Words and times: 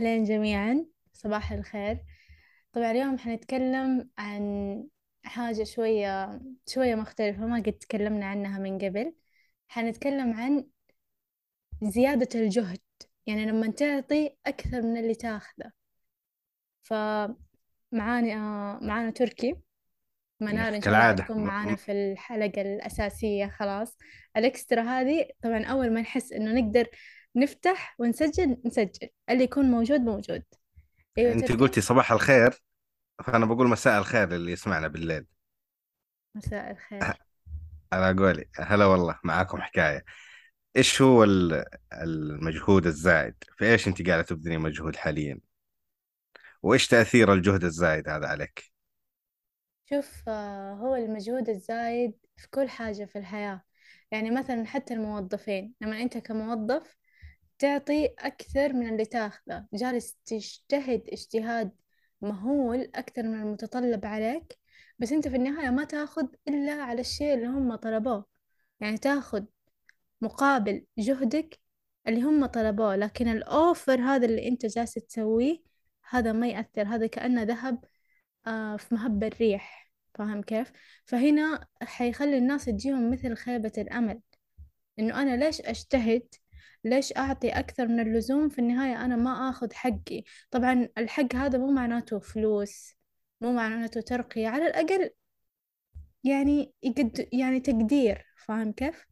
أهلين 0.00 0.24
جميعا 0.24 0.86
صباح 1.12 1.52
الخير. 1.52 1.98
طبعا 2.72 2.90
اليوم 2.90 3.18
حنتكلم 3.18 4.10
عن 4.18 4.84
حاجة 5.24 5.64
شوية 5.64 6.40
شوية 6.68 6.94
مختلفة 6.94 7.46
ما 7.46 7.56
قد 7.56 7.72
تكلمنا 7.72 8.26
عنها 8.26 8.58
من 8.58 8.78
قبل. 8.78 9.14
حنتكلم 9.68 10.32
عن 10.32 10.66
زيادة 11.82 12.40
الجهد 12.40 12.80
يعني 13.26 13.46
لما 13.46 13.70
تعطي 13.70 14.36
أكثر 14.46 14.82
من 14.82 14.96
اللي 14.96 15.14
تاخذه 15.14 15.72
فمعانا 16.82 17.38
معانا 18.82 19.10
تركي. 19.10 19.56
منار 20.40 20.74
إن 20.74 20.82
شاء 20.82 20.94
الله 20.94 21.24
تكون 21.24 21.44
معانا 21.44 21.76
في 21.76 21.92
الحلقة 21.92 22.62
الأساسية 22.62 23.46
خلاص. 23.46 23.96
الإكسترا 24.36 24.82
هذه 24.82 25.28
طبعا 25.42 25.64
أول 25.64 25.94
ما 25.94 26.00
نحس 26.00 26.32
إنه 26.32 26.52
نقدر 26.52 26.88
نفتح 27.36 27.96
ونسجل 27.98 28.56
نسجل. 28.64 29.08
اللي 29.30 29.44
يكون 29.44 29.64
موجود 29.64 30.00
موجود. 30.00 30.42
أيوة 31.18 31.32
انت 31.32 31.52
قلتي 31.52 31.80
صباح 31.80 32.12
الخير 32.12 32.62
فأنا 33.24 33.46
بقول 33.46 33.68
مساء 33.68 33.98
الخير 33.98 34.34
اللي 34.34 34.52
يسمعنا 34.52 34.88
بالليل. 34.88 35.26
مساء 36.34 36.70
الخير. 36.70 37.14
على 37.92 38.18
قولي. 38.18 38.48
هلا 38.56 38.86
والله 38.86 39.18
معاكم 39.24 39.60
حكاية. 39.60 40.04
إيش 40.76 41.02
هو 41.02 41.24
ال- 41.24 41.64
المجهود 41.92 42.86
الزائد 42.86 43.34
في 43.56 43.72
إيش 43.72 43.88
انت 43.88 44.08
قاعدة 44.08 44.22
تبذلي 44.22 44.58
مجهود 44.58 44.96
حاليا؟ 44.96 45.40
وإيش 46.62 46.88
تأثير 46.88 47.32
الجهد 47.32 47.64
الزايد 47.64 48.08
هذا 48.08 48.26
عليك؟ 48.26 48.64
شوف 49.84 50.28
آه، 50.28 50.72
هو 50.72 50.96
المجهود 50.96 51.48
الزايد 51.48 52.12
في 52.36 52.48
كل 52.50 52.68
حاجة 52.68 53.04
في 53.04 53.18
الحياة. 53.18 53.62
يعني 54.10 54.30
مثلا 54.30 54.66
حتى 54.66 54.94
الموظفين. 54.94 55.74
لما 55.80 56.02
أنت 56.02 56.18
كموظف 56.18 56.96
تعطي 57.60 58.06
أكثر 58.18 58.72
من 58.72 58.88
اللي 58.88 59.04
تاخذه. 59.04 59.66
جالس 59.74 60.16
تجتهد 60.26 61.02
اجتهاد 61.08 61.72
مهول 62.22 62.90
أكثر 62.94 63.22
من 63.22 63.42
المتطلب 63.42 64.06
عليك 64.06 64.58
بس 64.98 65.12
أنت 65.12 65.28
في 65.28 65.36
النهاية 65.36 65.70
ما 65.70 65.84
تاخذ 65.84 66.26
إلا 66.48 66.72
على 66.72 67.00
الشيء 67.00 67.34
اللي 67.34 67.46
هم 67.46 67.74
طلبوه. 67.76 68.26
يعني 68.80 68.98
تاخذ 68.98 69.44
مقابل 70.20 70.86
جهدك 70.98 71.60
اللي 72.08 72.22
هم 72.22 72.46
طلبوه 72.46 72.96
لكن 72.96 73.28
الأوفر 73.28 74.00
هذا 74.00 74.26
اللي 74.26 74.48
أنت 74.48 74.66
جالس 74.66 74.94
تسويه 74.94 75.62
هذا 76.10 76.32
ما 76.32 76.48
يأثر. 76.48 76.82
هذا 76.86 77.06
كأنه 77.06 77.42
ذهب 77.42 77.84
آه 78.46 78.76
في 78.76 78.94
مهب 78.94 79.24
الريح. 79.24 79.92
فاهم 80.14 80.42
كيف؟ 80.42 80.72
فهنا 81.04 81.68
حيخلي 81.82 82.38
الناس 82.38 82.64
تجيهم 82.64 83.10
مثل 83.10 83.36
خيبة 83.36 83.72
الأمل. 83.78 84.20
إنه 84.98 85.22
أنا 85.22 85.36
ليش 85.36 85.60
أجتهد 85.60 86.34
ليش 86.84 87.16
أعطي 87.16 87.50
أكثر 87.50 87.86
من 87.88 88.00
اللزوم؟ 88.00 88.48
في 88.48 88.58
النهاية 88.58 89.04
أنا 89.04 89.16
ما 89.16 89.50
أخذ 89.50 89.72
حقي. 89.72 90.24
طبعا 90.50 90.88
الحق 90.98 91.34
هذا 91.34 91.58
مو 91.58 91.72
معناته 91.72 92.18
فلوس 92.18 92.94
مو 93.40 93.52
معناته 93.52 94.00
ترقية 94.00 94.48
على 94.48 94.66
الأقل 94.66 95.10
يعني 96.24 96.72
يقد 96.82 97.28
يعني 97.32 97.60
تقدير 97.60 98.26
فاهم 98.46 98.72
كيف؟ 98.72 99.06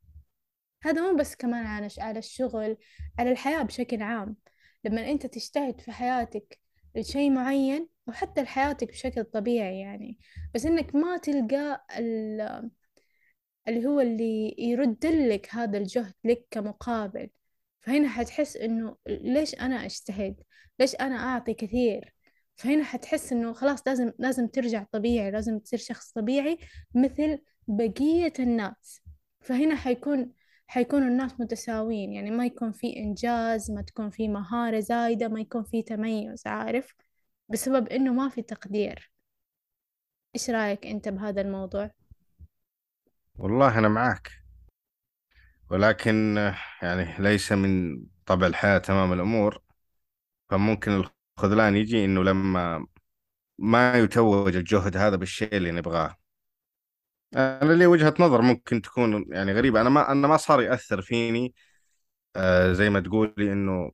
هذا 0.83 1.11
مو 1.13 1.17
بس 1.19 1.37
كمان 1.37 1.67
على 1.67 1.89
على 1.99 2.19
الشغل 2.19 2.77
على 3.19 3.31
الحياة 3.33 3.63
بشكل 3.63 4.03
عام. 4.03 4.37
لما 4.85 5.11
أنت 5.11 5.27
تجتهد 5.27 5.81
في 5.81 5.93
حياتك 5.93 6.59
لشيء 6.97 7.31
معين 7.31 7.89
أو 8.09 8.13
حتى 8.13 8.43
لحياتك 8.43 8.89
بشكل 8.89 9.25
طبيعي 9.25 9.81
يعني. 9.81 10.19
بس 10.55 10.67
إنك 10.67 10.95
ما 10.95 11.17
تلقى 11.17 11.87
ال- 11.99 12.71
اللي 13.69 13.87
هو 13.87 14.01
اللي 14.01 14.55
يرد 14.59 15.07
لك 15.07 15.55
هذا 15.55 15.79
الجهد 15.79 16.15
لك 16.25 16.47
كمقابل. 16.51 17.31
فهنا 17.89 18.09
حتحس 18.09 18.57
إنه 18.57 18.97
ليش 19.07 19.55
أنا 19.55 19.85
أجتهد؟ 19.85 20.41
ليش 20.79 20.95
أنا 20.95 21.17
أعطي 21.17 21.55
كثير؟ 21.55 22.15
فهنا 22.57 22.85
حتحس 22.85 23.33
إنه 23.33 23.53
خلاص 23.53 23.87
لازم 23.87 24.13
لازم 24.19 24.47
ترجع 24.47 24.85
طبيعي 24.93 25.31
لازم 25.31 25.59
تصير 25.59 25.79
شخص 25.79 26.13
طبيعي 26.13 26.59
مثل 26.95 27.39
بقية 27.69 28.33
الناس. 28.39 29.01
فهنا 29.41 29.77
حيكون 29.77 30.33
حيكونوا 30.67 31.09
الناس 31.09 31.41
متساويين 31.41 32.13
يعني 32.13 32.31
ما 32.31 32.47
يكون 32.47 32.73
في 32.73 32.97
إنجاز 32.97 33.71
ما 33.71 33.83
تكون 33.83 34.11
في 34.11 34.29
مهارة 34.29 34.81
زايدة 34.81 35.29
ما 35.29 35.41
يكون 35.41 35.65
في 35.65 35.83
تميز 35.83 36.47
عارف؟ 36.47 36.95
بسبب 37.49 37.89
إنه 37.89 38.13
ما 38.13 38.29
في 38.29 38.43
تقدير. 38.43 39.13
إيش 40.35 40.51
رأيك 40.51 40.87
أنت 40.87 41.09
بهذا 41.09 41.41
الموضوع؟ 41.41 41.91
والله 43.39 43.79
أنا 43.79 43.89
معاك. 43.89 44.38
ولكن 45.71 46.37
يعني 46.83 47.17
ليس 47.19 47.53
من 47.53 47.99
طبع 48.27 48.47
الحياة 48.47 48.79
تمام 48.79 49.13
الأمور. 49.13 49.63
فممكن 50.51 51.05
الخذلان 51.39 51.77
يجي 51.77 52.05
إنه 52.05 52.25
لما 52.25 52.87
ما 53.59 53.99
يتوج 53.99 54.57
الجهد 54.57 54.97
هذا 54.97 55.17
بالشيء 55.17 55.57
اللي 55.57 55.73
نبغاه. 55.73 56.17
أنا 57.37 57.73
لي 57.73 57.87
وجهة 57.87 58.15
نظر 58.21 58.43
ممكن 58.43 58.83
تكون 58.83 59.25
يعني 59.29 59.53
غريبة. 59.53 59.81
أنا 59.81 59.91
ما 59.91 60.13
أنا 60.13 60.29
ما 60.29 60.37
صار 60.37 60.63
يأثر 60.63 61.03
فيني 61.03 61.55
آه 62.37 62.73
زي 62.73 62.91
ما 62.91 63.01
تقولي 63.01 63.53
إنه 63.53 63.93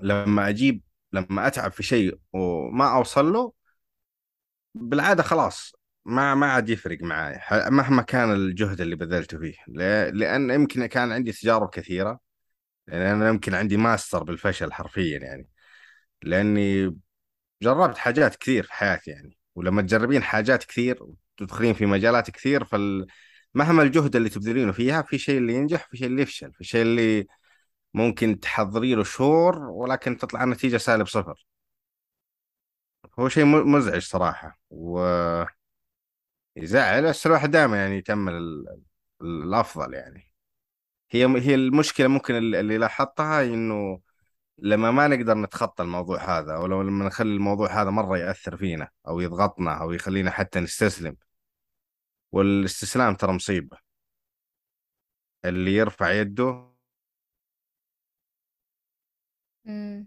لما 0.00 0.48
أجيب 0.48 0.82
لما 1.12 1.46
أتعب 1.46 1.72
في 1.72 1.82
شيء 1.82 2.18
وما 2.32 2.96
أوصل 2.96 3.32
له 3.32 3.52
بالعادة 4.74 5.22
خلاص 5.22 5.75
ما 6.06 6.34
ما 6.34 6.46
عاد 6.52 6.68
يفرق 6.68 7.02
معي 7.02 7.40
مهما 7.70 8.02
كان 8.02 8.32
الجهد 8.32 8.80
اللي 8.80 8.96
بذلته 8.96 9.38
فيه. 9.38 9.54
لأن 10.12 10.50
يمكن 10.50 10.86
كان 10.86 11.12
عندي 11.12 11.32
تجارب 11.32 11.70
كثيرة 11.70 12.20
يعني 12.86 13.12
أنا 13.12 13.28
يمكن 13.28 13.54
عندي 13.54 13.76
ماستر 13.76 14.22
بالفشل 14.24 14.72
حرفيا 14.72 15.18
يعني. 15.18 15.48
لأني 16.22 16.96
جربت 17.62 17.98
حاجات 17.98 18.36
كثير 18.36 18.62
في 18.64 18.72
حياتي 18.72 19.10
يعني. 19.10 19.38
ولما 19.54 19.82
تجربين 19.82 20.22
حاجات 20.22 20.64
كثير 20.64 20.98
وتدخلين 21.40 21.74
في 21.74 21.86
مجالات 21.86 22.30
كثير 22.30 22.64
فال 22.64 23.06
مهما 23.54 23.82
الجهد 23.82 24.16
اللي 24.16 24.28
تبذلينه 24.28 24.72
فيها 24.72 25.02
في 25.02 25.18
شيء 25.18 25.38
اللي 25.38 25.54
ينجح 25.54 25.88
في 25.90 25.96
شيء 25.96 26.06
اللي 26.06 26.22
يفشل. 26.22 26.52
في 26.52 26.64
شيء 26.64 26.82
اللي 26.82 27.26
ممكن 27.94 28.40
تحضري 28.40 28.94
له 28.94 29.04
شهور 29.04 29.58
ولكن 29.58 30.16
تطلع 30.18 30.44
النتيجة 30.44 30.76
سالب 30.76 31.06
صفر. 31.06 31.46
هو 33.18 33.28
شيء 33.28 33.44
مزعج 33.44 34.02
صراحة. 34.02 34.58
ويزعل 36.56 37.04
بس 37.08 37.26
الواحد 37.26 37.50
دائما 37.50 37.76
يعني 37.76 37.96
يتأمل 37.98 38.32
ال- 38.32 38.68
ال- 39.22 39.42
الأفضل 39.42 39.94
يعني. 39.94 40.32
هي 41.10 41.26
هي 41.26 41.54
المشكلة 41.54 42.08
ممكن 42.08 42.34
اللي 42.34 42.78
لاحظتها 42.78 43.42
إنه 43.44 44.00
لما 44.58 44.90
ما 44.90 45.08
نقدر 45.08 45.34
نتخطى 45.38 45.82
الموضوع 45.82 46.38
هذا 46.38 46.54
أو 46.56 46.66
لو 46.66 46.82
لما 46.82 47.06
نخلي 47.06 47.34
الموضوع 47.34 47.82
هذا 47.82 47.90
مرة 47.90 48.18
يأثر 48.18 48.56
فينا 48.56 48.88
أو 49.08 49.20
يضغطنا 49.20 49.82
أو 49.82 49.92
يخلينا 49.92 50.30
حتى 50.30 50.60
نستسلم. 50.60 51.16
والاستسلام 52.32 53.14
ترى 53.14 53.32
مصيبة. 53.32 53.78
اللي 55.44 55.74
يرفع 55.76 56.10
يده. 56.12 56.72
مم. 59.64 60.06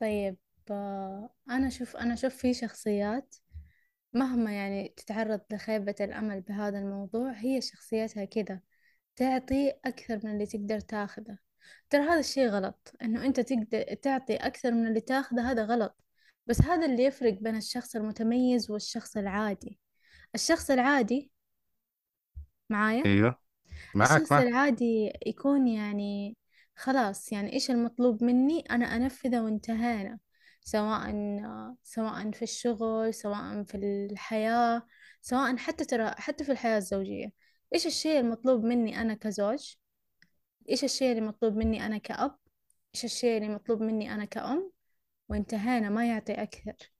طيب 0.00 0.36
آه، 0.70 1.30
أنا 1.50 1.68
أشوف 1.68 1.96
أنا 1.96 2.14
أشوف 2.14 2.34
في 2.36 2.54
شخصيات 2.54 3.36
مهما 4.16 4.52
يعني 4.56 4.94
تتعرض 4.96 5.40
لخيبة 5.50 5.94
الأمل 6.00 6.40
بهذا 6.40 6.78
الموضوع 6.78 7.32
هي 7.32 7.60
شخصيتها 7.60 8.24
كذا 8.24 8.60
تعطي 9.16 9.72
أكثر 9.84 10.20
من 10.24 10.32
اللي 10.32 10.46
تقدر 10.46 10.80
تاخذه. 10.80 11.38
ترى 11.90 12.02
هذا 12.02 12.20
الشيء 12.20 12.48
غلط 12.48 12.92
إنه 13.02 13.24
أنت 13.24 13.40
تقدر 13.40 13.82
تعطي 13.94 14.36
أكثر 14.36 14.70
من 14.72 14.86
اللي 14.86 15.00
تاخذه 15.00 15.50
هذا 15.50 15.64
غلط. 15.64 15.96
بس 16.46 16.62
هذا 16.62 16.86
اللي 16.86 17.04
يفرق 17.04 17.32
بين 17.32 17.56
الشخص 17.56 17.96
المتميز 17.96 18.70
والشخص 18.70 19.16
العادي. 19.16 19.80
الشخص 20.34 20.70
العادي 20.70 21.30
معايا؟ 22.70 23.04
أيوه. 23.04 23.38
معك 23.94 24.10
الشخص 24.10 24.32
معك 24.32 24.46
العادي 24.46 25.12
يكون 25.26 25.68
يعني 25.68 26.36
خلاص 26.74 27.32
يعني 27.32 27.52
إيش 27.52 27.70
المطلوب 27.70 28.24
مني؟ 28.24 28.60
أنا 28.60 28.96
أنفذه 28.96 29.40
وانتهينا. 29.40 30.18
سواء 30.66 31.14
سواء 31.84 32.30
في 32.30 32.42
الشغل 32.42 33.14
سواء 33.14 33.62
في 33.64 33.76
الحياة 33.76 34.86
سواء 35.22 35.56
حتى 35.56 35.84
ترى 35.84 36.10
حتى 36.18 36.44
في 36.44 36.52
الحياة 36.52 36.78
الزوجية. 36.78 37.32
إيش 37.74 37.86
الشيء 37.86 38.20
المطلوب 38.20 38.64
مني 38.64 39.00
أنا 39.00 39.14
كزوج؟ 39.14 39.74
إيش 40.70 40.84
الشيء 40.84 41.10
اللي 41.10 41.20
مطلوب 41.20 41.56
مني 41.56 41.86
أنا 41.86 41.98
كأب؟ 41.98 42.36
إيش 42.94 43.04
الشيء 43.04 43.36
اللي 43.38 43.48
مطلوب 43.48 43.82
مني 43.82 44.14
أنا 44.14 44.24
كأم؟ 44.24 44.72
وانتهينا 45.28 45.90
ما 45.90 46.08
يعطي 46.08 46.32
أكثر. 46.32 46.92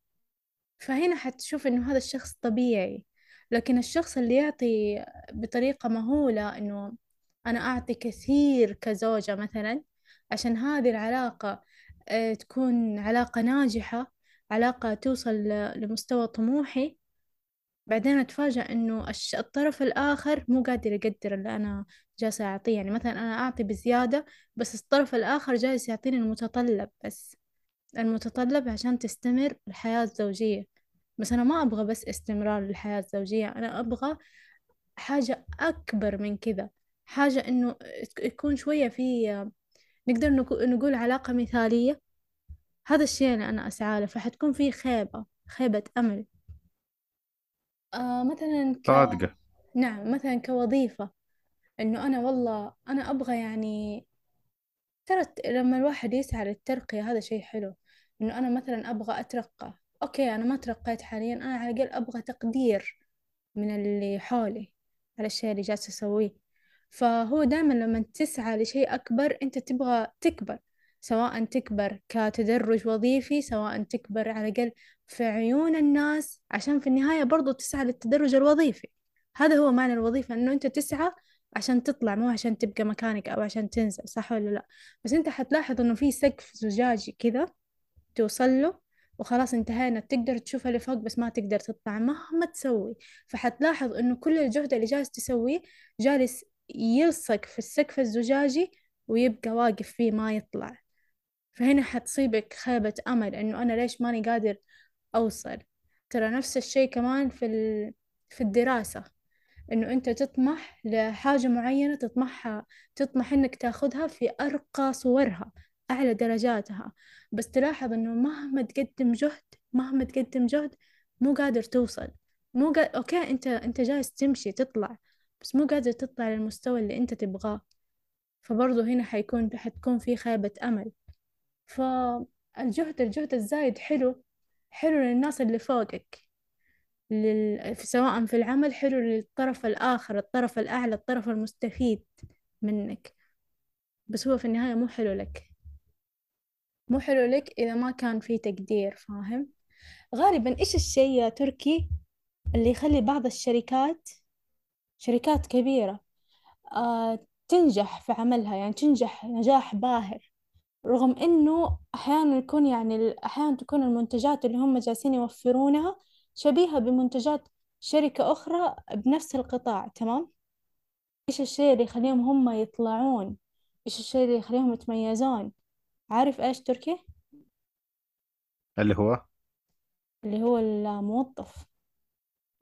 فهنا 0.79 1.17
حتشوف 1.17 1.67
إنه 1.67 1.91
هذا 1.91 1.99
الشخص 1.99 2.33
طبيعي. 2.43 3.05
لكن 3.51 3.79
الشخص 3.79 4.19
اللي 4.19 4.37
يعطي 4.37 5.05
بطريقة 5.33 5.89
مهولة 5.89 6.59
إنه 6.59 6.93
أنا 7.47 7.61
أعطي 7.61 7.95
كثير 7.95 8.73
كزوجة 8.73 9.35
مثلا 9.35 9.83
عشان 10.33 10.57
هذه 10.57 10.91
العلاقة 10.91 11.63
تكون 12.39 12.99
علاقة 12.99 13.41
ناجحة 13.43 14.13
علاقة 14.51 14.95
توصل 14.95 15.35
لمستوى 15.77 16.27
طموحي. 16.27 16.97
بعدين 17.87 18.19
أتفاجأ 18.19 18.73
إنه 18.73 19.07
الطرف 19.39 19.83
الآخر 19.83 20.45
مو 20.49 20.63
قادر 20.63 20.93
يقدر 20.93 21.35
اللي 21.35 21.57
أنا 21.57 21.85
جالسة 22.19 22.45
أعطيه. 22.45 22.77
يعني 22.77 22.91
مثلا 22.91 23.13
أنا 23.13 23.39
أعطي 23.39 23.63
بزيادة 23.63 24.25
بس 24.57 24.75
الطرف 24.75 25.15
الآخر 25.15 25.55
جالس 25.55 25.89
يعطيني 25.89 26.17
المتطلب 26.17 26.91
بس. 27.05 27.37
المتطلب 27.99 28.69
عشان 28.69 28.99
تستمر 28.99 29.55
الحياة 29.69 30.03
الزوجية. 30.03 30.65
بس 31.19 31.33
أنا 31.33 31.45
ما 31.45 31.63
أبغى 31.63 31.85
بس 31.85 32.05
استمرار 32.05 32.63
للحياة 32.63 32.99
الزوجية 32.99 33.49
أنا 33.49 33.81
أبغى 33.81 34.17
حاجة 34.97 35.47
أكبر 35.61 36.23
من 36.23 36.37
كذا. 36.37 36.71
حاجة 37.05 37.49
إنه 37.49 37.77
يكون 38.23 38.57
شوية 38.57 38.89
في 38.89 39.51
نقدر 40.09 40.31
نقو- 40.31 40.63
نقول 40.63 40.95
علاقة 40.95 41.33
مثالية؟ 41.33 42.01
هذا 42.87 43.05
الشيء 43.05 43.35
اللي 43.35 43.49
أنا 43.49 43.69
أسعى 43.69 44.01
له 44.01 44.07
فحتكون 44.07 44.53
في 44.53 44.73
خيبة 44.73 45.25
خيبة 45.49 45.83
أمل. 45.99 46.27
آه 47.95 48.25
مثلا 48.25 48.75
ك 48.85 48.87
صادقة. 48.87 49.37
نعم 49.75 50.11
مثلا 50.15 50.37
كوظيفة. 50.41 51.11
إنه 51.81 52.07
أنا 52.07 52.21
والله 52.21 52.75
أنا 52.89 53.11
أبغى 53.11 53.41
يعني 53.41 54.07
ترى 55.07 55.23
لما 55.47 55.77
الواحد 55.77 56.15
يسعى 56.15 56.45
للترقية 56.45 57.11
هذا 57.11 57.21
شيء 57.21 57.41
حلو. 57.43 57.75
إنه 58.23 58.39
أنا 58.39 58.51
مثلا 58.51 58.91
أبغى 58.91 59.21
أترقى. 59.21 59.75
أوكي 60.03 60.35
أنا 60.35 60.45
ما 60.45 60.57
ترقيت 60.57 61.03
حاليا 61.03 61.35
أنا 61.35 61.55
على 61.57 61.71
الأقل 61.71 61.93
أبغى 61.93 62.23
تقدير 62.23 62.99
من 63.55 63.71
اللي 63.77 64.19
حولي 64.21 64.71
على 65.19 65.27
الشيء 65.27 65.51
اللي 65.51 65.63
جالسة 65.63 65.89
أسويه. 65.89 66.46
فهو 66.91 67.45
دائما 67.45 67.75
لما 67.75 68.05
تسعى 68.15 68.63
لشيء 68.63 68.95
أكبر 68.95 69.37
أنت 69.43 69.59
تبغى 69.59 70.07
تكبر 70.21 70.59
سواء 71.01 71.45
تكبر 71.45 71.99
كتدرج 72.09 72.89
وظيفي 72.89 73.43
سواء 73.43 73.83
تكبر 73.83 74.29
على 74.29 74.49
الأقل 74.49 74.73
في 75.07 75.25
عيون 75.25 75.77
الناس 75.77 76.41
عشان 76.51 76.81
في 76.81 76.87
النهاية 76.87 77.25
برضو 77.25 77.53
تسعى 77.53 77.85
للتدرج 77.85 78.35
الوظيفي. 78.35 78.89
هذا 79.37 79.57
هو 79.57 79.73
معنى 79.73 79.93
الوظيفة 79.93 80.35
إنه 80.35 80.53
أنت 80.53 80.67
تسعى 80.67 81.11
عشان 81.57 81.83
تطلع 81.83 82.15
مو 82.15 82.29
عشان 82.29 82.59
تبقى 82.59 82.85
مكانك 82.85 83.29
أو 83.29 83.41
عشان 83.41 83.71
تنزل 83.71 84.09
صح 84.09 84.33
ولا 84.33 84.51
لا؟ 84.51 84.67
بس 85.05 85.13
أنت 85.13 85.29
حتلاحظ 85.29 85.81
إنه 85.81 85.95
في 85.95 86.13
سقف 86.13 86.51
زجاجي 86.55 87.17
كذا 87.19 87.47
توصل 88.15 88.63
له 88.63 88.79
وخلاص 89.19 89.55
انتهينا. 89.55 90.01
تقدر 90.01 90.39
تشوف 90.39 90.67
اللي 90.67 90.79
فوق 90.79 90.97
بس 90.97 91.19
ما 91.19 91.29
تقدر 91.29 91.61
تطلع 91.61 91.99
مهما 91.99 92.47
تسوي. 92.47 92.95
فحتلاحظ 93.27 93.95
إنه 93.95 94.17
كل 94.17 94.39
الجهد 94.39 94.75
اللي 94.75 94.87
جالس 94.87 95.11
تسويه 95.11 95.63
جالس 96.01 96.45
يلصق 96.75 97.45
في 97.45 97.59
السقف 97.59 98.01
الزجاجي 98.01 98.71
ويبقى 99.09 99.51
واقف 99.51 99.89
فيه 99.89 100.13
ما 100.13 100.33
يطلع. 100.33 100.79
فهنا 101.55 101.83
حتصيبك 101.83 102.55
خيبة 102.55 102.95
أمل 103.09 103.35
إنه 103.35 103.63
أنا 103.63 103.73
ليش 103.73 104.01
ماني 104.01 104.23
قادر 104.23 104.57
أوصل. 105.15 105.59
ترى 106.11 106.31
نفس 106.31 106.57
الشيء 106.57 106.91
كمان 106.91 107.29
في 107.29 107.47
ال... 107.47 107.95
في 108.31 108.41
الدراسة. 108.41 109.05
إنه 109.73 109.93
أنت 109.93 110.11
تطمح 110.11 110.81
لحاجة 110.85 111.49
معينة 111.49 111.95
تطمحها 111.95 112.67
تطمح 112.97 113.33
إنك 113.33 113.57
تاخذها 113.57 114.07
في 114.07 114.31
أرقى 114.41 114.93
صورها 114.93 115.53
أعلى 115.91 116.15
درجاتها. 116.15 116.93
بس 117.33 117.51
تلاحظ 117.51 117.93
إنه 117.93 118.15
مهما 118.15 118.63
تقدم 118.63 119.13
جهد 119.13 119.43
مهما 119.73 120.05
تقدم 120.05 120.47
جهد 120.47 120.75
مو 121.21 121.35
قادر 121.35 121.63
توصل. 121.63 122.09
مو 122.55 122.73
قا... 122.73 122.83
أوكي 122.85 123.31
أنت 123.31 123.47
أنت 123.47 123.81
جالس 123.81 124.13
تمشي 124.13 124.53
تطلع. 124.53 124.99
بس 125.41 125.55
مو 125.55 125.67
قادر 125.67 125.93
تطلع 125.93 126.29
للمستوى 126.29 126.81
اللي 126.81 126.97
أنت 126.97 127.15
تبغاه. 127.15 127.61
فبرضه 128.43 128.85
هنا 128.85 129.05
حيكون 129.05 129.59
حتكون 129.59 129.99
في 129.99 130.17
خيبة 130.17 130.51
أمل. 130.63 130.93
فالجهد 131.67 133.01
الجهد 133.01 133.35
الزايد 133.35 133.79
حلو 133.79 134.23
حلو 134.71 134.99
للناس 134.99 135.41
اللي 135.41 135.59
فوقك. 135.59 136.25
لل... 137.11 137.77
سواء 137.77 138.27
في 138.27 138.37
العمل 138.37 138.75
حلو 138.75 138.99
للطرف 139.01 139.67
الآخر 139.67 140.19
الطرف 140.19 140.59
الأعلى 140.59 140.95
الطرف 140.95 141.29
المستفيد 141.29 142.05
منك. 142.63 143.15
بس 144.09 144.29
هو 144.29 144.39
في 144.39 144.45
النهاية 144.45 144.75
مو 144.75 144.89
حلو 144.89 145.13
لك. 145.13 145.51
مو 146.89 147.01
حلو 147.01 147.27
لك 147.27 147.55
إذا 147.59 147.75
ما 147.75 147.91
كان 147.91 148.21
في 148.21 148.39
تقدير 148.39 148.97
فاهم؟ 148.97 149.49
غالبا 150.15 150.59
إيش 150.61 150.75
الشيء 150.75 151.11
يا 151.11 151.29
تركي 151.29 151.89
اللي 152.55 152.71
يخلي 152.71 153.01
بعض 153.01 153.27
الشركات 153.27 154.11
شركات 155.07 155.47
كبيرة 155.47 156.01
آه 156.73 157.27
تنجح 157.49 158.01
في 158.01 158.13
عملها 158.13 158.57
يعني 158.57 158.73
تنجح 158.73 159.25
نجاح 159.25 159.75
باهر. 159.75 160.33
رغم 160.87 161.11
إنه 161.19 161.79
أحيانا 161.95 162.37
يكون 162.37 162.67
يعني 162.67 163.15
أحيانا 163.25 163.57
تكون 163.57 163.83
المنتجات 163.83 164.45
اللي 164.45 164.59
هم 164.59 164.79
جالسين 164.79 165.15
يوفرونها 165.15 165.97
شبيهة 166.35 166.79
بمنتجات 166.79 167.49
شركة 167.81 168.33
أخرى 168.33 168.77
بنفس 168.95 169.35
القطاع 169.35 169.89
تمام؟ 169.89 170.31
إيش 171.29 171.41
الشيء 171.41 171.73
اللي 171.73 171.85
يخليهم 171.85 172.21
هم 172.21 172.51
يطلعون؟ 172.51 173.37
إيش 173.87 173.99
الشيء 173.99 174.25
اللي 174.25 174.37
يخليهم 174.37 174.73
يتميزون؟ 174.73 175.53
عارف 176.11 176.41
إيش 176.41 176.61
تركي؟ 176.61 176.99
اللي 178.79 178.95
هو؟ 178.97 179.25
اللي 180.25 180.43
هو 180.43 180.59
الموظف. 180.59 181.67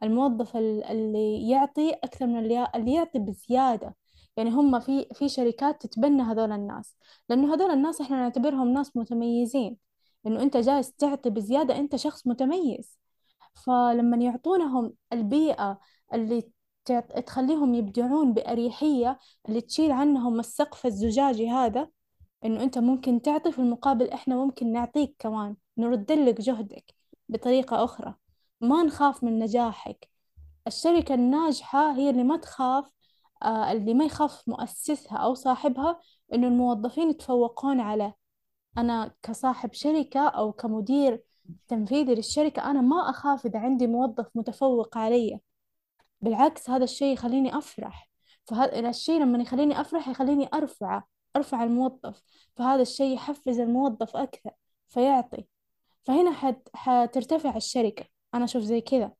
الموظف 0.05 0.56
ال- 0.56 0.85
اللي 0.85 1.49
يعطي 1.51 1.91
أكثر 1.93 2.27
من 2.27 2.39
اللي 2.39 2.95
يعطي 2.95 3.19
بزيادة. 3.19 3.97
يعني 4.37 4.51
هم 4.51 4.81
في 4.81 5.06
في 5.15 5.29
شركات 5.29 5.87
تتبنى 5.87 6.23
هذول 6.23 6.53
الناس. 6.53 6.97
لأنه 7.29 7.55
هذول 7.55 7.71
الناس 7.71 8.01
إحنا 8.01 8.17
نعتبرهم 8.17 8.69
ناس 8.73 8.97
متميزين. 8.97 9.77
إنه 10.27 10.43
أنت 10.43 10.56
جالس 10.56 10.93
تعطي 10.93 11.31
بزيادة 11.31 11.77
أنت 11.79 11.97
شخص 11.97 12.27
متميز. 12.27 12.99
فلما 13.67 14.17
يعطونهم 14.17 14.95
البيئة 15.12 15.81
اللي 16.15 16.43
تخليهم 17.27 17.75
يبدعون 17.75 18.33
بأريحية 18.33 19.19
اللي 19.49 19.61
تشيل 19.61 19.93
عنهم 19.93 20.41
السقف 20.41 20.87
الزجاجي 20.87 21.51
هذا 21.51 21.89
إنه 22.45 22.62
أنت 22.62 22.79
ممكن 22.79 23.23
تعطي 23.23 23.53
في 23.53 23.59
المقابل 23.59 24.11
إحنا 24.11 24.37
ممكن 24.37 24.73
نعطيك 24.73 25.17
كمان 25.19 25.56
نرد 25.79 26.12
لك 26.12 26.41
جهدك 26.41 26.95
بطريقة 27.29 27.85
أخرى. 27.85 28.15
ما 28.65 28.83
نخاف 28.83 29.25
من 29.25 29.39
نجاحك. 29.39 30.09
الشركة 30.67 31.15
الناجحة 31.15 31.93
هي 31.97 32.11
اللي 32.11 32.25
ما 32.25 32.37
تخاف 32.37 32.91
آه 33.43 33.73
اللي 33.73 33.95
ما 33.95 34.05
يخاف 34.05 34.49
مؤسسها 34.49 35.19
أو 35.19 35.35
صاحبها 35.35 36.01
إنه 36.35 36.49
الموظفين 36.49 37.11
يتفوقون 37.11 37.81
عليه. 37.81 38.17
أنا 38.79 39.15
كصاحب 39.23 39.73
شركة 39.73 40.29
أو 40.29 40.53
كمدير 40.53 41.23
تنفيذي 41.69 42.15
للشركة 42.15 42.71
أنا 42.71 42.81
ما 42.81 43.11
أخاف 43.11 43.47
إذا 43.47 43.59
عندي 43.59 43.87
موظف 43.87 44.27
متفوق 44.35 44.99
علي. 44.99 45.41
بالعكس 46.21 46.71
هذا 46.71 46.85
الشيء 46.85 47.13
يخليني 47.13 47.59
أفرح. 47.59 48.11
فهذا 48.47 48.89
الشيء 48.89 49.21
لما 49.21 49.43
يخليني 49.43 49.81
أفرح 49.81 50.09
يخليني 50.09 50.49
أرفعه 50.55 51.07
أرفع 51.37 51.65
الموظف. 51.65 52.23
فهذا 52.57 52.83
الشيء 52.83 53.15
يحفز 53.15 53.61
الموظف 53.61 54.17
أكثر 54.17 54.51
فيعطي. 54.89 55.47
فهنا 56.05 56.33
حت... 56.33 56.69
حترتفع 56.75 57.56
الشركة. 57.56 58.14
أنا 58.34 58.44
أشوف 58.44 58.62
زي 58.62 58.81
كذا. 58.81 59.12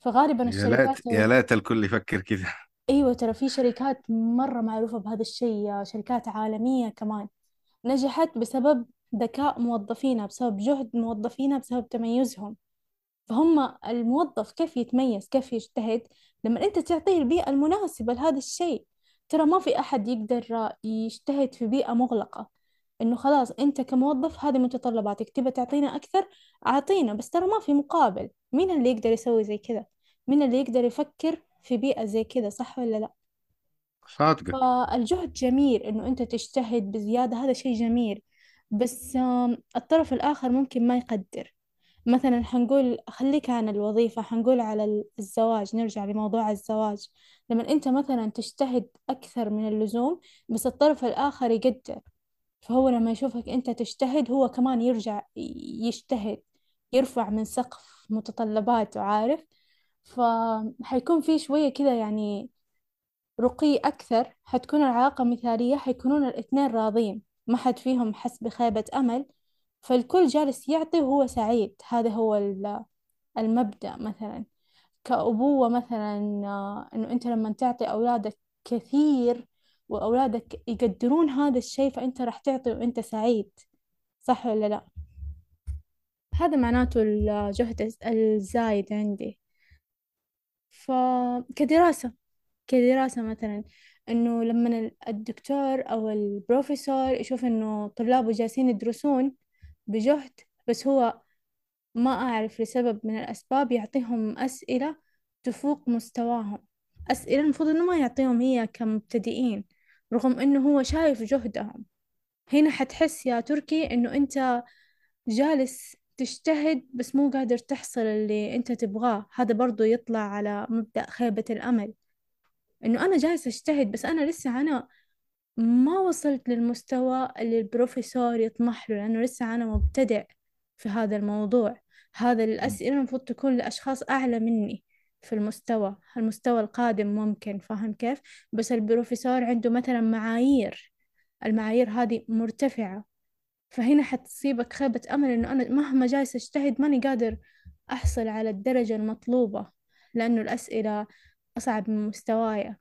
فغالبا 0.00 0.44
يا 0.44 0.50
ليت 0.50 0.54
الشركات 0.54 1.06
يا 1.06 1.26
ليت 1.26 1.52
الكل 1.52 1.84
يفكر 1.84 2.20
كذا. 2.20 2.46
أيوة 2.90 3.12
ترى 3.12 3.34
في 3.34 3.48
شركات 3.48 4.02
مرة 4.08 4.60
معروفة 4.60 4.98
بهذا 4.98 5.20
الشيء 5.20 5.84
شركات 5.84 6.28
عالمية 6.28 6.88
كمان. 6.88 7.28
نجحت 7.84 8.38
بسبب 8.38 8.86
ذكاء 9.16 9.60
موظفينها 9.60 10.26
بسبب 10.26 10.56
جهد 10.56 10.90
موظفينها 10.94 11.58
بسبب 11.58 11.88
تميزهم. 11.88 12.56
فهم 13.28 13.74
الموظف 13.86 14.52
كيف 14.52 14.76
يتميز 14.76 15.28
كيف 15.28 15.52
يجتهد. 15.52 16.02
لما 16.44 16.64
أنت 16.64 16.78
تعطيه 16.78 17.18
البيئة 17.18 17.50
المناسبة 17.50 18.12
لهذا 18.12 18.38
الشيء 18.38 18.84
ترى 19.28 19.46
ما 19.46 19.58
في 19.58 19.78
أحد 19.78 20.08
يقدر 20.08 20.72
يجتهد 20.84 21.54
في 21.54 21.66
بيئة 21.66 21.92
مغلقة. 21.92 22.57
إنه 23.02 23.16
خلاص 23.16 23.50
أنت 23.50 23.80
كموظف 23.80 24.44
هذه 24.44 24.58
متطلباتك 24.58 25.30
تبى 25.30 25.50
تعطينا 25.50 25.96
أكثر 25.96 26.28
أعطينا 26.66 27.14
بس 27.14 27.30
ترى 27.30 27.46
ما 27.46 27.60
في 27.60 27.74
مقابل. 27.74 28.30
مين 28.52 28.70
اللي 28.70 28.90
يقدر 28.90 29.10
يسوي 29.10 29.44
زي 29.44 29.58
كذا؟ 29.58 29.86
مين 30.26 30.42
اللي 30.42 30.60
يقدر 30.60 30.84
يفكر 30.84 31.42
في 31.62 31.76
بيئة 31.76 32.04
زي 32.04 32.24
كذا 32.24 32.48
صح 32.48 32.78
ولا 32.78 32.96
لا؟ 32.96 33.12
صادقة. 34.06 34.52
فالجهد 34.52 35.32
جميل 35.32 35.82
إنه 35.82 36.06
أنت 36.06 36.22
تجتهد 36.22 36.90
بزيادة 36.90 37.36
هذا 37.36 37.52
شيء 37.52 37.74
جميل. 37.74 38.22
بس 38.70 39.18
الطرف 39.76 40.12
الآخر 40.12 40.48
ممكن 40.48 40.86
ما 40.86 40.96
يقدر. 40.98 41.54
مثلا 42.06 42.44
حنقول 42.44 42.98
خليك 43.08 43.50
عن 43.50 43.68
الوظيفة 43.68 44.22
حنقول 44.22 44.60
على 44.60 45.04
الزواج 45.18 45.76
نرجع 45.76 46.04
لموضوع 46.04 46.50
الزواج. 46.50 47.08
لما 47.50 47.68
أنت 47.68 47.88
مثلا 47.88 48.30
تجتهد 48.30 48.86
أكثر 49.08 49.50
من 49.50 49.68
اللزوم 49.68 50.20
بس 50.48 50.66
الطرف 50.66 51.04
الآخر 51.04 51.50
يقدر. 51.50 52.00
فهو 52.60 52.88
لما 52.88 53.10
يشوفك 53.10 53.48
أنت 53.48 53.70
تجتهد 53.70 54.30
هو 54.30 54.48
كمان 54.48 54.82
يرجع 54.82 55.22
يجتهد 55.36 56.42
يرفع 56.92 57.30
من 57.30 57.44
سقف 57.44 58.06
متطلباته 58.10 59.00
عارف؟ 59.00 59.44
فحيكون 60.04 61.20
في 61.20 61.38
شوية 61.38 61.68
كذا 61.74 61.98
يعني 62.00 62.50
رقي 63.40 63.76
أكثر 63.76 64.34
حتكون 64.44 64.80
العلاقة 64.82 65.24
مثالية 65.24 65.76
حيكونون 65.76 66.24
الاثنين 66.28 66.66
راضين 66.70 67.22
ما 67.46 67.56
حد 67.56 67.78
فيهم 67.78 68.14
حس 68.14 68.38
بخيبة 68.44 68.84
أمل. 68.94 69.26
فالكل 69.82 70.26
جالس 70.26 70.68
يعطي 70.68 71.00
وهو 71.02 71.26
سعيد 71.26 71.74
هذا 71.88 72.10
هو 72.10 72.36
ال- 72.36 72.84
المبدأ 73.38 73.96
مثلا. 73.96 74.44
كأبوة 75.04 75.68
مثلا 75.68 76.18
آه، 76.46 76.90
إنه 76.94 77.12
أنت 77.12 77.26
لما 77.26 77.52
تعطي 77.52 77.84
أولادك 77.84 78.38
كثير 78.64 79.48
وأولادك 79.88 80.62
يقدرون 80.68 81.30
هذا 81.30 81.58
الشيء 81.58 81.90
فأنت 81.90 82.20
راح 82.20 82.38
تعطي 82.38 82.70
وأنت 82.70 83.00
سعيد. 83.00 83.50
صح 84.22 84.46
ولا 84.46 84.68
لا؟ 84.68 84.86
هذا 86.34 86.56
معناته 86.56 87.02
الجهد 87.02 87.92
الزايد 88.06 88.92
عندي. 88.92 89.38
فكدراسة 90.70 92.12
كدراسة 92.66 93.22
مثلا 93.22 93.64
إنه 94.08 94.44
لما 94.44 94.90
الدكتور 95.08 95.90
أو 95.90 96.10
البروفيسور 96.10 97.14
يشوف 97.14 97.44
إنه 97.44 97.88
طلابه 97.88 98.32
جالسين 98.32 98.68
يدرسون 98.68 99.34
بجهد 99.86 100.40
بس 100.68 100.86
هو 100.86 101.20
ما 101.94 102.10
أعرف 102.10 102.60
لسبب 102.60 103.00
من 103.04 103.18
الأسباب 103.18 103.72
يعطيهم 103.72 104.38
أسئلة 104.38 104.96
تفوق 105.42 105.88
مستواهم. 105.88 106.58
أسئلة 107.10 107.40
المفروض 107.40 107.68
إنه 107.68 107.84
ما 107.84 107.98
يعطيهم 107.98 108.40
هي 108.40 108.66
كمبتدئين. 108.66 109.64
رغم 110.12 110.40
إنه 110.40 110.68
هو 110.68 110.82
شايف 110.82 111.22
جهدهم. 111.22 111.84
هنا 112.52 112.70
حتحس 112.70 113.26
يا 113.26 113.40
تركي 113.40 113.94
إنه 113.94 114.14
أنت 114.14 114.62
جالس 115.28 115.96
تجتهد 116.16 116.86
بس 116.94 117.14
مو 117.14 117.30
قادر 117.30 117.58
تحصل 117.58 118.00
اللي 118.00 118.54
أنت 118.56 118.72
تبغاه. 118.72 119.26
هذا 119.34 119.54
برضو 119.54 119.84
يطلع 119.84 120.18
على 120.18 120.66
مبدأ 120.70 121.10
خيبة 121.10 121.44
الأمل. 121.50 121.92
إنه 122.84 123.04
أنا 123.04 123.16
جالس 123.16 123.46
أجتهد 123.46 123.90
بس 123.90 124.04
أنا 124.04 124.30
لسه 124.30 124.60
أنا 124.60 124.88
ما 125.56 125.98
وصلت 125.98 126.48
للمستوى 126.48 127.28
اللي 127.38 127.58
البروفيسور 127.58 128.40
يطمح 128.40 128.90
له 128.90 128.96
لأنه 128.96 129.20
لسه 129.22 129.54
أنا 129.54 129.66
مبتدئ 129.66 130.26
في 130.76 130.88
هذا 130.88 131.16
الموضوع. 131.16 131.80
هذا 132.14 132.44
الأسئلة 132.44 132.96
المفروض 132.96 133.20
تكون 133.24 133.56
لأشخاص 133.56 134.02
أعلى 134.10 134.40
مني. 134.40 134.84
في 135.22 135.34
المستوى 135.34 135.96
المستوى 136.16 136.60
القادم 136.60 137.06
ممكن 137.06 137.58
فاهم 137.58 137.92
كيف؟ 137.92 138.20
بس 138.52 138.72
البروفيسور 138.72 139.44
عنده 139.44 139.70
مثلا 139.70 140.00
معايير 140.00 140.92
المعايير 141.44 141.90
هذه 141.90 142.24
مرتفعة 142.28 143.04
فهنا 143.70 144.02
حتصيبك 144.02 144.72
خيبة 144.72 145.02
أمل 145.10 145.30
إنه 145.30 145.52
أنا 145.52 145.68
مهما 145.68 146.06
جالس 146.06 146.36
أجتهد 146.36 146.80
ماني 146.80 147.00
قادر 147.00 147.36
أحصل 147.92 148.28
على 148.28 148.50
الدرجة 148.50 148.96
المطلوبة 148.96 149.70
لأنه 150.14 150.40
الأسئلة 150.40 151.06
أصعب 151.56 151.90
من 151.90 152.08
مستواي. 152.08 152.76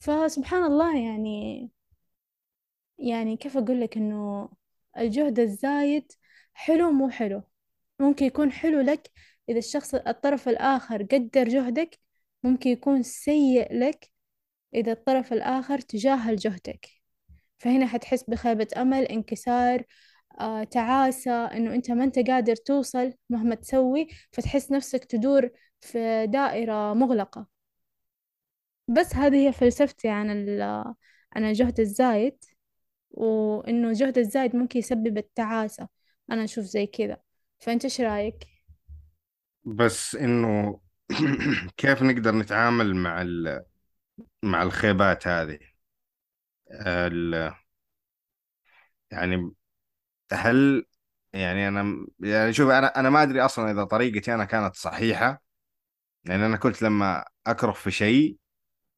فسبحان 0.00 0.64
الله 0.64 0.98
يعني 0.98 1.70
يعني 2.98 3.36
كيف 3.36 3.56
أقول 3.56 3.80
لك 3.80 3.96
إنه 3.96 4.50
الجهد 4.98 5.38
الزايد 5.40 6.12
حلو 6.54 6.90
مو 6.92 7.10
حلو؟ 7.10 7.42
ممكن 8.00 8.26
يكون 8.26 8.52
حلو 8.52 8.80
لك 8.80 9.10
إذا 9.48 9.58
الشخص 9.58 9.94
الطرف 9.94 10.48
الآخر 10.48 11.02
قدر 11.02 11.48
جهدك 11.48 11.98
ممكن 12.42 12.70
يكون 12.70 13.02
سيء 13.02 13.74
لك 13.78 14.10
إذا 14.74 14.92
الطرف 14.92 15.32
الآخر 15.32 15.78
تجاهل 15.80 16.36
جهدك. 16.36 16.88
فهنا 17.58 17.86
حتحس 17.86 18.24
بخيبة 18.24 18.68
أمل 18.76 19.02
انكسار 19.04 19.84
آه، 20.40 20.64
تعاسة 20.64 21.46
إنه 21.46 21.74
أنت 21.74 21.90
ما 21.90 22.04
أنت 22.04 22.18
قادر 22.30 22.56
توصل 22.56 23.14
مهما 23.30 23.54
تسوي 23.54 24.08
فتحس 24.32 24.72
نفسك 24.72 25.04
تدور 25.04 25.50
في 25.80 26.26
دائرة 26.26 26.94
مغلقة. 26.94 27.46
بس 28.88 29.14
هذه 29.14 29.48
هي 29.48 29.52
فلسفتي 29.52 30.08
عن 30.08 30.30
عن 31.32 31.44
الجهد 31.44 31.80
الزايد 31.80 32.44
وإنه 33.10 33.88
الجهد 33.88 34.18
الزايد 34.18 34.56
ممكن 34.56 34.78
يسبب 34.78 35.18
التعاسة. 35.18 35.88
أنا 36.30 36.44
أشوف 36.44 36.64
زي 36.64 36.86
كذا. 36.86 37.18
فأنت 37.60 37.84
إيش 37.84 38.00
رأيك؟ 38.00 38.53
بس 39.64 40.14
إنه 40.14 40.80
كيف 41.76 42.02
نقدر 42.02 42.34
نتعامل 42.34 42.96
مع 42.96 43.22
ال... 43.22 43.64
مع 44.44 44.62
الخيبات 44.64 45.28
هذه؟ 45.28 45.60
ال... 46.70 47.54
يعني 49.10 49.52
هل 50.32 50.86
يعني 51.32 51.68
أنا 51.68 52.06
يعني 52.20 52.52
شوف 52.52 52.70
أنا 52.70 53.00
أنا 53.00 53.10
ما 53.10 53.24
أدري 53.24 53.42
أصلا 53.46 53.70
إذا 53.72 53.84
طريقتي 53.84 54.34
أنا 54.34 54.46
كانت 54.46 54.76
صحيحة 54.76 55.42
يعني 56.24 56.46
أنا 56.46 56.58
كنت 56.58 56.82
لما 56.82 57.24
أكره 57.46 57.72
في 57.72 57.90
شيء 57.90 58.38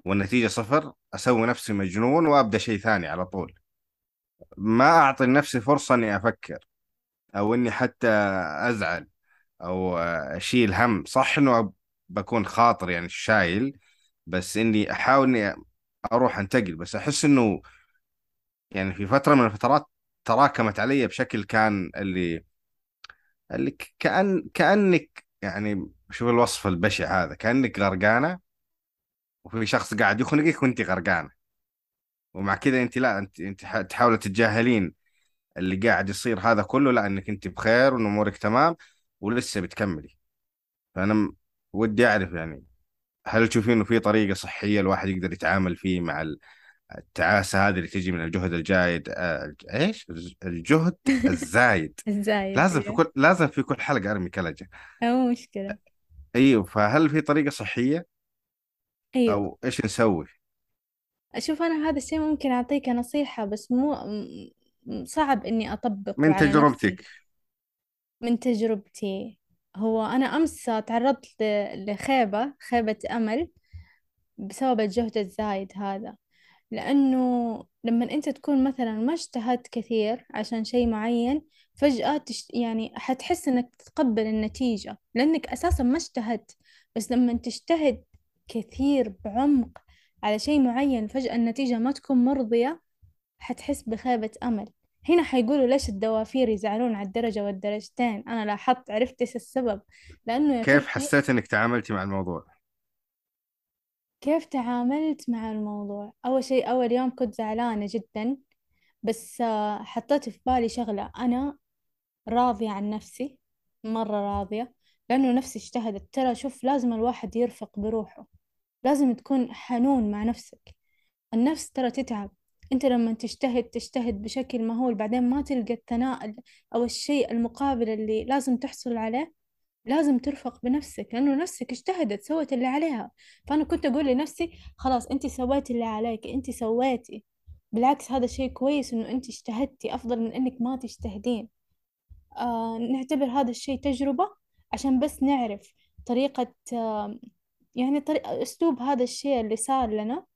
والنتيجة 0.07 0.49
صفر 0.49 0.95
أسوي 1.15 1.47
نفسي 1.49 1.73
مجنون 1.73 2.27
وأبدأ 2.27 2.59
شيء 2.59 2.79
ثاني 2.79 3.09
على 3.09 3.27
طول. 3.27 3.55
ما 4.57 4.85
أعطي 4.91 5.27
لنفسي 5.27 5.61
فرصة 5.61 5.95
إني 5.95 6.17
أفكر 6.17 6.59
أو 7.37 7.55
إني 7.55 7.71
حتى 7.71 8.09
أزعل. 8.71 9.09
أو 9.63 9.99
أشيل 9.99 10.75
هم. 10.75 11.05
صح 11.07 11.39
إنه 11.39 11.73
بكون 12.09 12.47
خاطر 12.47 12.91
يعني 12.91 13.09
شايل 13.09 13.79
بس 14.27 14.57
إني 14.57 14.93
أحاول 14.93 15.29
إني 15.37 15.55
أروح 16.13 16.39
أنتقل. 16.39 16.77
بس 16.77 16.97
أحس 16.97 17.25
إنه 17.25 17.63
يعني 18.71 18.95
في 18.95 19.07
فترة 19.07 19.35
من 19.35 19.45
الفترات 19.47 19.87
تراكمت 20.25 20.81
علي 20.81 21.07
بشكل 21.07 21.45
كان 21.45 21.91
اللي 21.97 22.45
اللي 23.53 23.77
كأن 23.99 24.49
كأنك 24.55 25.25
يعني 25.43 25.91
شوف 26.11 26.29
الوصف 26.29 26.67
البشع 26.67 27.25
هذا 27.25 27.35
كأنك 27.35 27.79
غرقانة 27.81 28.41
وفي 29.45 29.67
شخص 29.67 29.95
قاعد 29.95 30.21
يخنقك 30.21 30.63
وأنت 30.63 30.81
غرقانة. 30.81 31.31
ومع 32.35 32.55
كذا 32.55 32.83
أنت 32.83 32.99
لا 32.99 33.19
أنت 33.19 33.41
أنت 33.41 33.67
تحاولي 33.91 34.17
تتجاهلين 34.19 34.95
اللي 35.59 35.77
قاعد 35.77 36.09
يصير 36.11 36.41
هذا 36.41 36.63
كله 36.63 36.93
لا 36.93 37.07
انك 37.07 37.31
أنت 37.31 37.49
بخير 37.49 37.95
وان 37.95 38.07
امورك 38.07 38.37
تمام. 38.39 38.77
ولسه 39.21 39.61
بتكملي. 39.61 40.17
فأنا 40.95 41.33
ودي 41.73 42.07
أعرف 42.07 42.33
يعني 42.33 42.65
هل 43.27 43.49
تشوفين 43.49 43.73
إنه 43.73 43.85
في 43.85 43.99
طريقة 43.99 44.35
صحية 44.35 44.81
الواحد 44.81 45.09
يقدر 45.09 45.33
يتعامل 45.33 45.77
فيه 45.77 46.01
مع 46.01 46.25
التعاسة 46.99 47.69
هذه 47.69 47.75
اللي 47.75 47.89
تجي 47.89 48.13
من 48.13 48.25
الجهد 48.25 48.53
الجايد 48.53 49.09
آه، 49.09 49.55
إيش؟ 49.75 50.07
الجهد 50.45 50.97
الزايد. 51.09 52.01
الزايد 52.09 52.57
لازم 52.57 52.81
في 52.81 52.93
كل 52.93 53.13
لازم 53.17 53.47
في 53.47 53.63
كل 53.63 53.81
حلقة 53.81 54.11
أرمي 54.11 54.31
كلجة. 54.31 54.69
مو 55.03 55.31
مشكلة. 55.31 55.79
أيوه 56.37 56.63
فهل 56.63 57.11
في 57.11 57.21
طريقة 57.21 57.51
صحية؟ 57.51 58.07
أيوه. 59.17 59.35
أو 59.35 59.59
إيش 59.65 59.85
نسوي؟ 59.85 60.27
أشوف 61.35 61.63
أنا 61.63 61.89
هذا 61.89 61.97
الشيء 61.97 62.19
ممكن 62.19 62.51
أعطيك 62.51 62.89
نصيحة 62.89 63.45
بس 63.45 63.73
مو 63.73 63.97
صعب 65.05 65.47
إني 65.47 65.73
أطبقه 65.73 66.15
من 66.19 66.33
على 66.33 66.49
تجربتك. 66.49 66.93
نفسي. 66.93 67.26
من 68.21 68.39
تجربتي 68.39 69.39
هو 69.77 70.07
أنا 70.07 70.27
أمس 70.27 70.65
تعرضت 70.65 71.27
لخيبة 71.89 72.55
خيبة 72.69 72.99
أمل 73.11 73.49
بسبب 74.39 74.81
الجهد 74.81 75.19
الزايد 75.19 75.73
هذا. 75.77 76.17
لأنه 76.71 77.19
لما 77.85 78.11
أنت 78.11 78.29
تكون 78.29 78.65
مثلا 78.65 78.93
ما 78.93 79.15
اجتهدت 79.15 79.69
كثير 79.69 80.27
عشان 80.35 80.65
شيء 80.65 80.87
معين 80.89 81.43
فجأة 81.75 82.19
تشت... 82.19 82.55
يعني 82.55 82.93
حتحس 82.97 83.49
إنك 83.49 83.77
تتقبل 83.77 84.23
النتيجة 84.27 84.99
لأنك 85.15 85.47
أساسا 85.49 85.83
ما 85.85 85.97
اجتهدت. 85.97 86.57
بس 86.97 87.13
لما 87.13 87.33
تجتهد 87.33 88.05
كثير 88.49 89.15
بعمق 89.25 89.79
على 90.23 90.39
شيء 90.39 90.61
معين 90.61 91.09
فجأة 91.09 91.35
النتيجة 91.37 91.79
ما 91.79 91.93
تكون 91.93 92.25
مرضية 92.25 92.83
حتحس 93.39 93.83
بخيبة 93.83 94.31
أمل. 94.43 94.69
هنا 95.09 95.23
حيقولوا 95.23 95.67
ليش 95.67 95.89
الدوافير 95.89 96.49
يزعلون 96.49 96.95
على 96.95 97.07
الدرجة 97.07 97.45
والدرجتين؟ 97.45 98.25
أنا 98.29 98.45
لاحظت 98.45 98.91
عرفت 98.91 99.21
إيش 99.21 99.37
السبب. 99.37 99.83
لأنه 100.27 100.63
كيف 100.63 100.87
حسيت 100.87 101.31
إنك 101.31 101.47
تعاملتي 101.47 101.93
مع 101.93 102.03
الموضوع؟ 102.03 102.45
كيف 104.21 104.45
تعاملت 104.45 105.31
مع 105.31 105.53
الموضوع؟ 105.53 106.13
أول 106.27 106.45
شيء 106.45 106.71
أول 106.71 106.93
يوم 106.93 107.15
كنت 107.15 107.35
زعلانة 107.35 107.87
جدا 107.91 108.37
بس 109.03 109.41
آه، 109.41 109.83
حطيت 109.83 110.29
في 110.29 110.41
بالي 110.47 110.69
شغلة. 110.69 111.11
أنا 111.19 111.59
راضية 112.29 112.71
عن 112.71 112.91
نفسي 112.91 113.39
مرة 113.85 114.39
راضية 114.39 114.73
لأنه 115.11 115.33
نفسي 115.33 115.59
اجتهدت. 115.59 116.09
ترى 116.13 116.35
شوف 116.35 116.65
لازم 116.65 116.93
الواحد 116.93 117.37
يرفق 117.37 117.79
بروحه. 117.79 118.27
لازم 118.85 119.15
تكون 119.15 119.55
حنون 119.55 120.11
مع 120.11 120.23
نفسك. 120.23 120.75
النفس 121.35 121.71
ترى 121.71 121.91
تتعب. 121.91 122.31
أنت 122.73 122.87
لما 122.87 123.13
تجتهد 123.13 123.65
تجتهد 123.65 124.23
بشكل 124.23 124.63
مهول 124.63 124.95
بعدين 124.95 125.31
ما 125.31 125.43
تلقى 125.43 125.75
الثناء 125.75 126.35
أو 126.75 126.85
الشيء 126.85 127.33
المقابل 127.33 127.89
اللي 127.89 128.25
لازم 128.25 128.57
تحصل 128.57 128.97
عليه 128.97 129.33
لازم 129.87 130.19
ترفق 130.19 130.61
بنفسك 130.63 131.09
لأنه 131.13 131.35
نفسك 131.35 131.73
اجتهدت 131.73 132.23
سوت 132.23 132.53
اللي 132.53 132.67
عليها. 132.67 133.11
فأنا 133.49 133.65
كنت 133.65 133.87
أقول 133.87 134.07
لنفسي 134.07 134.51
خلاص 134.77 135.07
أنت 135.07 135.27
سويتي 135.27 135.73
اللي 135.73 135.85
عليك 135.85 136.27
أنت 136.27 136.51
سويتي. 136.51 137.25
بالعكس 137.73 138.13
هذا 138.13 138.27
شيء 138.27 138.53
كويس 138.53 138.93
إنه 138.95 139.09
أنت 139.11 139.29
اجتهدتي 139.29 139.95
أفضل 139.95 140.21
من 140.21 140.33
إنك 140.33 140.57
ما 140.61 140.77
تجتهدين. 140.77 141.49
آه 142.39 142.79
نعتبر 142.79 143.27
هذا 143.27 143.51
الشيء 143.51 143.81
تجربة 143.81 144.29
عشان 144.73 145.01
بس 145.01 145.23
نعرف 145.23 145.73
طريقة 146.07 146.55
آه 146.73 147.19
يعني 147.75 148.01
طريق 148.01 148.29
أسلوب 148.29 148.81
هذا 148.83 149.03
الشيء 149.05 149.41
اللي 149.41 149.57
صار 149.57 149.91
لنا 149.91 150.27